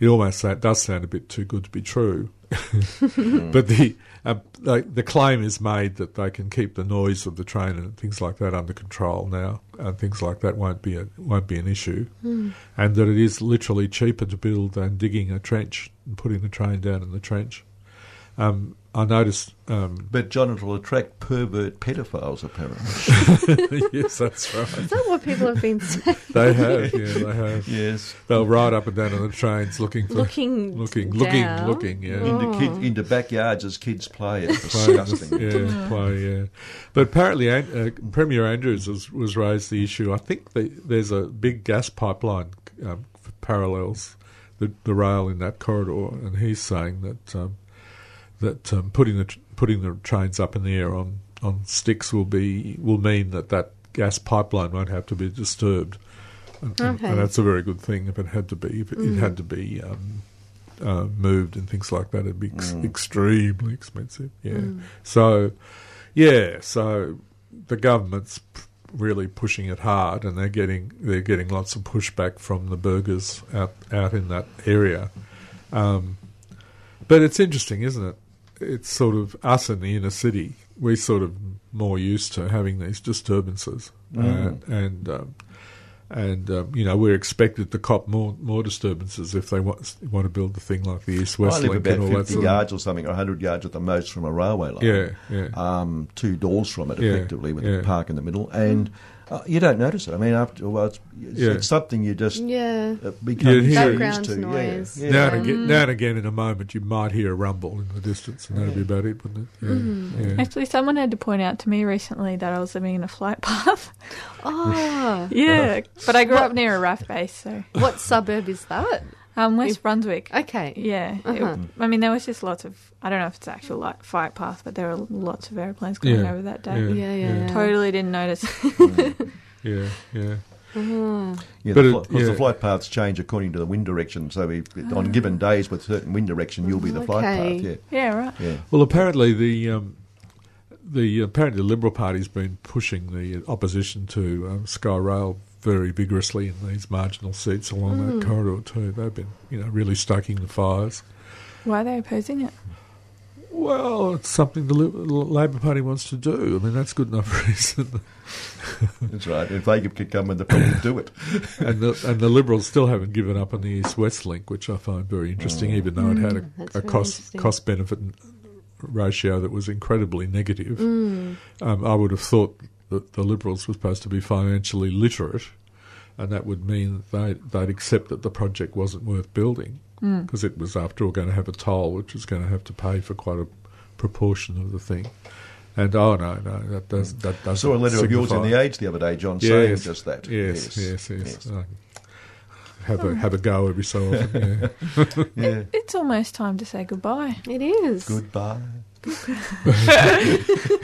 it 0.00 0.06
almost 0.06 0.40
sa- 0.40 0.54
does 0.54 0.82
sound 0.82 1.04
a 1.04 1.06
bit 1.08 1.28
too 1.28 1.44
good 1.44 1.64
to 1.64 1.70
be 1.70 1.82
true, 1.82 2.30
but 2.50 3.68
the 3.68 3.96
uh, 4.24 4.36
like, 4.60 4.94
the 4.94 5.02
claim 5.02 5.42
is 5.44 5.60
made 5.60 5.96
that 5.96 6.14
they 6.14 6.30
can 6.30 6.48
keep 6.48 6.74
the 6.74 6.84
noise 6.84 7.26
of 7.26 7.36
the 7.36 7.44
train 7.44 7.70
and 7.76 7.96
things 7.96 8.20
like 8.20 8.38
that 8.38 8.54
under 8.54 8.72
control 8.72 9.26
now, 9.26 9.60
and 9.78 9.98
things 9.98 10.22
like 10.22 10.40
that 10.40 10.56
won't 10.56 10.80
be 10.82 10.96
a, 10.96 11.06
won't 11.18 11.46
be 11.46 11.58
an 11.58 11.68
issue, 11.68 12.06
and 12.76 12.94
that 12.94 13.08
it 13.08 13.18
is 13.18 13.42
literally 13.42 13.86
cheaper 13.88 14.24
to 14.24 14.36
build 14.36 14.72
than 14.72 14.96
digging 14.96 15.30
a 15.30 15.38
trench 15.38 15.90
and 16.06 16.16
putting 16.16 16.40
the 16.40 16.48
train 16.48 16.80
down 16.80 17.02
in 17.02 17.12
the 17.12 17.20
trench. 17.20 17.64
Um, 18.36 18.76
I 18.96 19.04
noticed. 19.04 19.54
Um, 19.66 20.08
But 20.10 20.28
John, 20.28 20.52
it'll 20.54 20.74
attract 20.74 21.18
pervert 21.18 21.80
pedophiles, 21.80 22.44
apparently. 22.44 23.82
yes, 23.92 24.18
that's 24.18 24.54
right. 24.54 24.68
Is 24.78 24.90
that 24.90 25.04
what 25.08 25.22
people 25.24 25.48
have 25.48 25.60
been 25.60 25.80
saying? 25.80 26.16
They 26.32 26.52
have, 26.52 26.92
yeah, 26.94 27.04
they 27.24 27.32
have. 27.34 27.68
yes. 27.68 28.14
They'll 28.28 28.46
ride 28.46 28.72
up 28.72 28.86
and 28.86 28.94
down 28.96 29.12
on 29.14 29.22
the 29.22 29.28
trains 29.32 29.80
looking 29.80 30.06
for 30.06 30.14
Looking, 30.14 30.76
looking, 30.78 31.10
down. 31.10 31.66
looking, 31.68 32.00
looking. 32.00 32.02
Yeah. 32.02 32.24
Into, 32.24 32.58
kid, 32.58 32.84
into 32.84 33.02
backyards 33.02 33.64
as 33.64 33.78
kids 33.78 34.06
play. 34.06 34.44
It's 34.44 34.62
disgusting. 34.72 35.40
Yeah, 35.40 35.88
play, 35.88 36.18
yeah. 36.18 36.44
But 36.92 37.02
apparently, 37.02 37.50
uh, 37.50 37.90
Premier 38.12 38.46
Andrews 38.46 38.86
has, 38.86 39.10
was 39.10 39.36
raised 39.36 39.70
the 39.70 39.82
issue. 39.82 40.12
I 40.12 40.18
think 40.18 40.52
the, 40.52 40.70
there's 40.84 41.10
a 41.10 41.22
big 41.22 41.64
gas 41.64 41.88
pipeline 41.88 42.50
um, 42.84 43.06
f- 43.24 43.32
parallels 43.40 44.16
the, 44.58 44.70
the 44.84 44.94
rail 44.94 45.28
in 45.28 45.38
that 45.40 45.58
corridor, 45.58 46.08
and 46.26 46.38
he's 46.38 46.60
saying 46.60 47.00
that 47.02 47.34
um, 47.36 47.56
that 48.40 48.72
um, 48.72 48.90
putting 48.90 49.16
the 49.18 49.36
putting 49.56 49.82
the 49.82 49.96
trains 50.02 50.38
up 50.40 50.56
in 50.56 50.62
the 50.64 50.74
air 50.76 50.94
on, 50.94 51.20
on 51.42 51.64
sticks 51.64 52.12
will 52.12 52.24
be 52.24 52.76
will 52.80 52.98
mean 52.98 53.30
that 53.30 53.48
that 53.50 53.70
gas 53.92 54.18
pipeline 54.18 54.72
won't 54.72 54.88
have 54.88 55.06
to 55.06 55.14
be 55.14 55.28
disturbed, 55.30 55.98
and, 56.60 56.78
and- 56.80 56.96
Okay. 56.96 57.08
and 57.08 57.18
that's 57.18 57.38
a 57.38 57.42
very 57.42 57.62
good 57.62 57.80
thing. 57.80 58.06
If 58.08 58.18
it 58.18 58.26
had 58.26 58.48
to 58.48 58.56
be, 58.56 58.80
if 58.80 58.92
it, 58.92 58.98
it 59.00 59.18
had 59.18 59.36
to 59.38 59.42
be. 59.42 59.82
Um, 59.82 60.22
uh, 60.84 61.04
moved 61.16 61.54
and 61.56 61.70
things 61.70 61.92
like 61.92 62.10
that, 62.10 62.20
it'd 62.26 62.40
be 62.40 62.50
ex- 62.52 62.72
extremely 62.82 63.72
expensive. 63.72 64.32
Yeah. 64.42 64.60
So, 65.04 65.52
yeah. 66.14 66.56
So 66.62 67.20
the 67.68 67.76
government's 67.76 68.38
p- 68.38 68.62
really 68.92 69.28
pushing 69.28 69.66
it 69.66 69.78
hard, 69.78 70.24
and 70.24 70.36
they're 70.36 70.48
getting 70.48 70.90
they're 70.98 71.20
getting 71.20 71.46
lots 71.46 71.76
of 71.76 71.82
pushback 71.82 72.40
from 72.40 72.70
the 72.70 72.76
burghers 72.76 73.40
out 73.54 73.72
out 73.92 74.14
in 74.14 74.26
that 74.28 74.46
area. 74.66 75.12
Um, 75.72 76.18
but 77.06 77.22
it's 77.22 77.38
interesting, 77.38 77.82
isn't 77.82 78.04
it? 78.08 78.16
It's 78.64 78.88
sort 78.88 79.14
of 79.14 79.36
us 79.42 79.68
in 79.70 79.80
the 79.80 79.96
inner 79.96 80.10
city. 80.10 80.54
We're 80.78 80.96
sort 80.96 81.22
of 81.22 81.36
more 81.72 81.98
used 81.98 82.32
to 82.34 82.48
having 82.48 82.78
these 82.78 83.00
disturbances, 83.00 83.92
and 84.14 84.62
and 84.64 85.08
um, 85.08 85.34
and 86.10 86.50
um, 86.50 86.72
you 86.74 86.84
know 86.84 86.96
we're 86.96 87.14
expected 87.14 87.70
to 87.72 87.78
cop 87.78 88.08
more 88.08 88.36
more 88.40 88.62
disturbances 88.62 89.34
if 89.34 89.50
they 89.50 89.60
want 89.60 89.96
want 90.10 90.24
to 90.24 90.28
build 90.30 90.54
the 90.54 90.60
thing 90.60 90.82
like 90.82 91.04
the 91.04 91.12
East 91.12 91.38
I 91.38 91.44
West 91.44 91.62
live 91.62 91.70
Link 91.70 91.80
about 91.86 91.94
and 91.94 92.02
all 92.02 92.08
that 92.10 92.16
50 92.26 92.32
sort 92.34 92.38
of. 92.38 92.44
yards 92.44 92.72
or 92.72 92.78
something, 92.78 93.04
or 93.06 93.10
100 93.10 93.40
yards 93.42 93.64
at 93.66 93.72
the 93.72 93.80
most 93.80 94.12
from 94.12 94.24
a 94.24 94.32
railway 94.32 94.70
line. 94.70 94.84
Yeah, 94.84 95.08
yeah. 95.30 95.48
Um, 95.54 96.08
two 96.14 96.36
doors 96.36 96.68
from 96.70 96.90
it, 96.90 96.98
Yeah, 96.98 97.12
effectively, 97.12 97.52
with 97.52 97.64
yeah. 97.64 97.78
a 97.78 97.82
park 97.82 98.10
in 98.10 98.16
the 98.16 98.22
middle. 98.22 98.50
And 98.50 98.90
uh, 99.30 99.40
you 99.46 99.58
don't 99.60 99.78
notice 99.78 100.06
it. 100.08 100.14
I 100.14 100.16
mean, 100.18 100.34
after, 100.34 100.68
well, 100.68 100.86
it's, 100.86 101.00
it's, 101.20 101.38
Yeah. 101.40 101.50
it's 101.52 101.66
something 101.66 102.02
you 102.04 102.14
just 102.14 102.36
Yeah. 102.42 102.96
uh, 103.04 103.10
become 103.24 103.46
Yeah, 103.48 103.54
used 103.60 103.74
to. 103.76 103.88
Background 103.90 104.28
Yeah, 104.28 104.34
noise. 104.36 104.98
yeah. 105.02 105.10
Now 105.10 105.28
and 105.28 105.42
again, 105.42 105.66
now 105.66 105.82
and 105.82 105.90
again, 105.90 106.16
in 106.16 106.26
a 106.26 106.30
moment, 106.30 106.74
you 106.74 106.80
might 106.80 107.12
hear 107.12 107.32
a 107.32 107.34
rumble 107.34 107.80
in 107.80 107.88
the 107.94 108.00
distance, 108.00 108.48
and 108.50 108.58
that'd 108.58 108.74
be 108.74 108.82
about 108.82 109.04
it, 109.06 109.22
wouldn't 109.24 109.48
it? 109.62 109.66
Yeah, 109.66 109.68
Mm-hmm. 109.74 110.22
yeah. 110.36 110.42
Actually, 110.42 110.66
someone 110.66 110.96
had 110.96 111.10
to 111.10 111.16
point 111.16 111.42
out 111.42 111.58
to 111.60 111.68
me 111.68 111.84
recently 111.84 112.36
that 112.36 112.52
I 112.52 112.58
was 112.60 112.74
living 112.74 112.94
in 112.94 113.02
a 113.04 113.08
flight 113.08 113.40
path. 113.40 113.92
Oh, 114.44 115.28
yeah, 115.32 115.80
but 116.06 116.16
I 116.16 116.24
grew 116.24 116.36
up 116.36 116.52
near 116.52 116.76
a 116.76 116.78
RAF 116.78 117.06
base, 117.08 117.32
so 117.34 117.64
what 117.74 118.00
suburb 118.00 118.48
is 118.48 118.64
that? 118.66 119.02
Um, 119.36 119.56
West 119.56 119.82
Brunswick. 119.82 120.30
Okay. 120.34 120.72
Yeah, 120.76 121.18
Uh-huh. 121.24 121.56
I 121.80 121.86
mean 121.86 122.00
there 122.00 122.10
was 122.10 122.24
just 122.26 122.42
lots 122.42 122.64
of 122.64 122.76
I 123.02 123.10
don't 123.10 123.18
know 123.20 123.26
if 123.26 123.36
it's 123.36 123.48
actual 123.48 123.78
like 123.78 124.02
flight 124.02 124.34
path, 124.34 124.62
but 124.64 124.74
there 124.74 124.88
were 124.88 124.96
lots 125.10 125.50
of 125.50 125.58
airplanes 125.58 125.98
going 125.98 126.20
Yeah, 126.20 126.32
over 126.32 126.42
that 126.42 126.62
day. 126.62 126.78
yeah. 126.80 126.88
Yeah, 126.94 127.14
yeah. 127.14 127.38
yeah. 127.46 127.48
Totally 127.52 127.90
didn't 127.90 128.12
notice. 128.12 128.44
yeah, 129.62 129.88
yeah. 130.12 130.36
Uh-huh. 130.76 131.36
Yeah, 131.62 131.74
But 131.74 131.82
the, 131.82 131.98
it- 132.00 132.06
yeah. 132.10 132.24
the 132.24 132.34
flight 132.34 132.60
paths 132.60 132.88
change 132.88 133.20
according 133.20 133.52
to 133.52 133.58
the 133.60 133.66
wind 133.66 133.86
direction. 133.86 134.30
So 134.30 134.50
if, 134.50 134.64
on 134.92 135.12
given 135.12 135.38
days 135.38 135.70
with 135.70 135.82
certain 135.84 136.12
wind 136.12 136.26
direction, 136.26 136.66
you'll 136.68 136.80
be 136.80 136.90
the 136.90 137.02
flight 137.02 137.24
Okay. 137.24 137.60
path. 137.76 137.80
yeah, 137.92 137.98
Yeah. 137.98 138.14
right. 138.18 138.34
Yeah, 138.40 138.48
yeah. 138.48 138.56
Well, 138.72 138.82
apparently 138.82 139.32
the 139.32 139.70
um, 139.70 139.96
the 140.84 141.20
apparently 141.20 141.58
the 141.58 141.66
Liberal 141.68 141.92
Party's 141.92 142.26
been 142.28 142.58
pushing 142.64 143.06
the 143.14 143.44
opposition 143.48 144.06
to 144.08 144.48
um, 144.50 144.66
Sky 144.66 144.96
Rail 144.96 145.38
very 145.64 145.90
vigorously 145.90 146.48
in 146.48 146.68
these 146.68 146.90
marginal 146.90 147.32
seats 147.32 147.70
along 147.70 148.20
that 148.20 148.26
corridor 148.26 148.62
too. 148.62 148.92
They've 148.92 149.12
been, 149.12 149.28
you 149.50 149.60
know, 149.60 149.66
really 149.68 149.94
stoking 149.94 150.36
the 150.36 150.46
fires. 150.46 151.02
Why 151.64 151.80
are 151.80 151.84
they 151.84 151.98
opposing 151.98 152.42
it? 152.42 152.52
Well, 153.50 154.14
it's 154.14 154.28
something 154.28 154.66
the 154.66 154.74
Labor 154.74 155.58
Party 155.58 155.80
wants 155.80 156.10
to 156.10 156.16
do. 156.16 156.60
I 156.60 156.64
mean, 156.64 156.74
that's 156.74 156.92
good 156.92 157.08
enough 157.08 157.46
reason. 157.48 158.00
That's 159.00 159.26
right. 159.26 159.50
If 159.50 159.64
they 159.64 159.80
could 159.80 160.10
come 160.10 160.30
in, 160.30 160.36
they 160.36 160.44
probably 160.44 160.74
do 160.82 160.98
it. 160.98 161.10
and 161.58 161.80
the 161.80 162.04
and 162.06 162.20
the 162.20 162.28
Liberals 162.28 162.66
still 162.66 162.88
haven't 162.88 163.12
given 163.12 163.36
up 163.36 163.54
on 163.54 163.62
the 163.62 163.68
East 163.68 163.96
West 163.96 164.26
link, 164.26 164.50
which 164.50 164.68
I 164.68 164.76
find 164.76 165.08
very 165.08 165.30
interesting, 165.30 165.70
even 165.70 165.94
though 165.94 166.10
it 166.10 166.18
had 166.18 166.36
a, 166.36 166.78
a 166.78 166.82
cost 166.82 167.34
cost 167.38 167.64
benefit 167.64 168.00
ratio 168.82 169.40
that 169.40 169.50
was 169.50 169.68
incredibly 169.68 170.26
negative. 170.26 170.78
Mm. 170.78 171.36
Um, 171.62 171.86
I 171.86 171.94
would 171.94 172.10
have 172.10 172.20
thought 172.20 172.60
that 172.94 173.12
the 173.12 173.22
Liberals 173.22 173.68
were 173.68 173.74
supposed 173.74 174.02
to 174.04 174.08
be 174.08 174.20
financially 174.20 174.90
literate, 174.90 175.48
and 176.16 176.30
that 176.30 176.46
would 176.46 176.64
mean 176.64 177.02
they 177.12 177.34
they'd 177.34 177.68
accept 177.70 178.08
that 178.08 178.22
the 178.22 178.30
project 178.30 178.76
wasn't 178.76 179.04
worth 179.04 179.32
building 179.34 179.80
because 180.00 180.44
it 180.44 180.58
was, 180.58 180.76
after 180.76 181.04
all, 181.04 181.10
going 181.10 181.28
to 181.28 181.34
have 181.34 181.48
a 181.48 181.52
toll, 181.52 181.92
which 181.92 182.12
was 182.12 182.26
going 182.26 182.42
to 182.42 182.48
have 182.48 182.62
to 182.64 182.74
pay 182.74 183.00
for 183.00 183.14
quite 183.14 183.38
a 183.38 183.46
proportion 183.96 184.60
of 184.60 184.70
the 184.70 184.78
thing. 184.78 185.06
And 185.76 185.94
oh 185.96 186.14
no, 186.16 186.34
no, 186.34 186.58
that 186.68 186.88
does 186.88 187.14
that 187.18 187.34
I 187.46 187.54
saw 187.54 187.74
a 187.74 187.78
letter 187.78 188.04
of 188.04 188.10
yours 188.10 188.30
in 188.30 188.42
the 188.42 188.60
Age 188.60 188.78
the 188.78 188.86
other 188.86 188.98
day, 188.98 189.16
John, 189.16 189.40
saying 189.40 189.76
just 189.76 190.04
that. 190.04 190.28
Yes, 190.28 190.76
yes, 190.76 191.10
yes. 191.10 191.20
yes. 191.26 191.46
Uh, 191.46 191.64
have 192.84 193.02
a 193.04 193.14
have 193.14 193.34
a 193.34 193.38
go 193.38 193.66
every 193.68 193.84
so 193.84 194.14
often. 194.14 194.70
Yeah. 194.96 195.48
Yeah. 195.48 195.62
It's 195.72 195.94
almost 195.94 196.34
time 196.34 196.58
to 196.58 196.66
say 196.66 196.84
goodbye. 196.84 197.36
It 197.48 197.62
is. 197.62 198.06
Goodbye. 198.06 198.60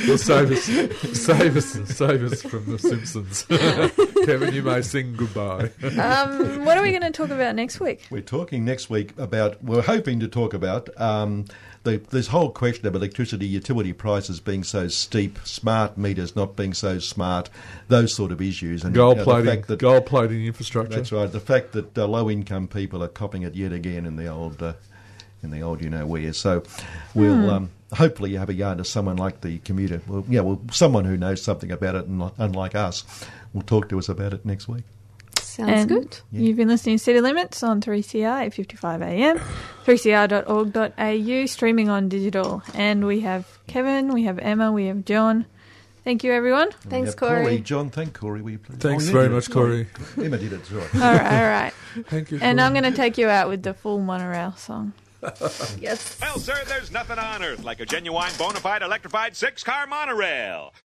Well, 0.08 0.18
save 0.18 0.50
us, 0.50 0.64
save 0.64 1.56
us, 1.56 1.96
save 1.96 2.24
us 2.24 2.42
from 2.42 2.64
the 2.66 2.78
Simpsons. 2.78 3.42
Kevin, 4.26 4.54
you 4.54 4.62
may 4.62 4.82
sing 4.82 5.14
goodbye. 5.14 5.70
Um, 5.82 6.64
what 6.64 6.78
are 6.78 6.82
we 6.82 6.90
going 6.90 7.02
to 7.02 7.10
talk 7.10 7.30
about 7.30 7.54
next 7.54 7.80
week? 7.80 8.06
We're 8.10 8.22
talking 8.22 8.64
next 8.64 8.90
week 8.90 9.16
about, 9.18 9.62
we're 9.62 9.82
hoping 9.82 10.20
to 10.20 10.28
talk 10.28 10.54
about 10.54 10.88
um, 11.00 11.44
the, 11.84 11.98
this 11.98 12.28
whole 12.28 12.50
question 12.50 12.86
of 12.86 12.94
electricity 12.94 13.46
utility 13.46 13.92
prices 13.92 14.40
being 14.40 14.64
so 14.64 14.88
steep, 14.88 15.38
smart 15.44 15.96
meters 15.96 16.34
not 16.34 16.56
being 16.56 16.74
so 16.74 16.98
smart, 16.98 17.50
those 17.88 18.14
sort 18.14 18.32
of 18.32 18.40
issues. 18.40 18.84
And 18.84 18.94
Gold 18.94 19.18
you 19.18 19.24
know, 19.24 19.24
the 19.24 19.30
plating, 19.30 19.50
fact 19.50 19.68
that, 19.68 19.78
gold 19.78 20.06
plating 20.06 20.44
infrastructure. 20.44 20.96
That's 20.96 21.12
right. 21.12 21.30
The 21.30 21.40
fact 21.40 21.72
that 21.72 21.96
uh, 21.96 22.06
low 22.06 22.30
income 22.30 22.68
people 22.68 23.02
are 23.02 23.08
copping 23.08 23.42
it 23.42 23.54
yet 23.54 23.72
again 23.72 24.06
in 24.06 24.16
the 24.16 24.26
old, 24.28 24.62
uh, 24.62 24.74
in 25.42 25.50
the 25.50 25.60
old, 25.60 25.82
you 25.82 25.90
know 25.90 26.06
where. 26.06 26.32
So, 26.32 26.62
we'll 27.14 27.50
um, 27.50 27.70
hopefully 27.92 28.30
you 28.30 28.38
have 28.38 28.48
a 28.50 28.54
yarn 28.54 28.78
to 28.78 28.84
someone 28.84 29.16
like 29.16 29.40
the 29.40 29.58
commuter. 29.58 30.00
Well, 30.06 30.24
yeah, 30.28 30.40
well, 30.40 30.60
someone 30.70 31.04
who 31.04 31.16
knows 31.16 31.42
something 31.42 31.70
about 31.72 31.94
it, 31.94 32.06
and 32.06 32.30
unlike 32.38 32.74
us, 32.74 33.04
will 33.52 33.62
talk 33.62 33.88
to 33.90 33.98
us 33.98 34.08
about 34.08 34.32
it 34.34 34.44
next 34.46 34.68
week. 34.68 34.84
Sounds 35.38 35.70
and 35.72 35.88
good. 35.88 36.18
You've 36.30 36.56
been 36.56 36.68
listening 36.68 36.96
to 36.98 37.02
City 37.02 37.20
Limits 37.20 37.62
on 37.64 37.80
3CR 37.80 38.46
at 38.46 38.54
55 38.54 39.02
AM, 39.02 39.40
3cr.org.au, 39.84 41.46
streaming 41.46 41.88
on 41.88 42.08
digital. 42.08 42.62
And 42.74 43.06
we 43.06 43.20
have 43.20 43.58
Kevin, 43.66 44.12
we 44.12 44.24
have 44.24 44.38
Emma, 44.38 44.70
we 44.72 44.86
have 44.86 45.04
John. 45.04 45.46
Thank 46.04 46.24
you, 46.24 46.32
everyone. 46.32 46.68
We 46.84 46.90
Thanks, 46.90 47.10
have 47.10 47.16
Corey. 47.16 47.58
John, 47.60 47.90
thank 47.90 48.18
Corey, 48.18 48.40
will 48.42 48.52
you 48.52 48.58
please? 48.58 48.78
Thanks 48.78 49.08
Oh, 49.08 49.12
very 49.12 49.24
did 49.24 49.32
it. 49.32 49.34
much, 49.34 49.50
Corey. 49.50 49.86
Emma 50.16 50.38
did 50.38 50.52
it, 50.54 50.64
sorry. 50.66 50.82
All 50.94 51.00
right, 51.00 51.22
all 51.42 51.48
right. 51.48 51.72
Thank 52.06 52.30
you. 52.30 52.38
And 52.40 52.58
Corey. 52.58 52.66
I'm 52.66 52.72
going 52.72 52.84
to 52.90 52.96
take 52.96 53.18
you 53.18 53.28
out 53.28 53.48
with 53.48 53.62
the 53.64 53.74
full 53.74 53.98
monorail 53.98 54.52
song. 54.56 54.92
Yes. 55.80 56.18
Well, 56.20 56.38
sir, 56.38 56.62
there's 56.66 56.90
nothing 56.90 57.18
on 57.18 57.42
earth 57.42 57.64
like 57.64 57.80
a 57.80 57.86
genuine, 57.86 58.30
bona 58.38 58.60
fide, 58.60 58.82
electrified 58.82 59.36
six 59.36 59.62
car 59.62 59.86
monorail. 59.86 60.72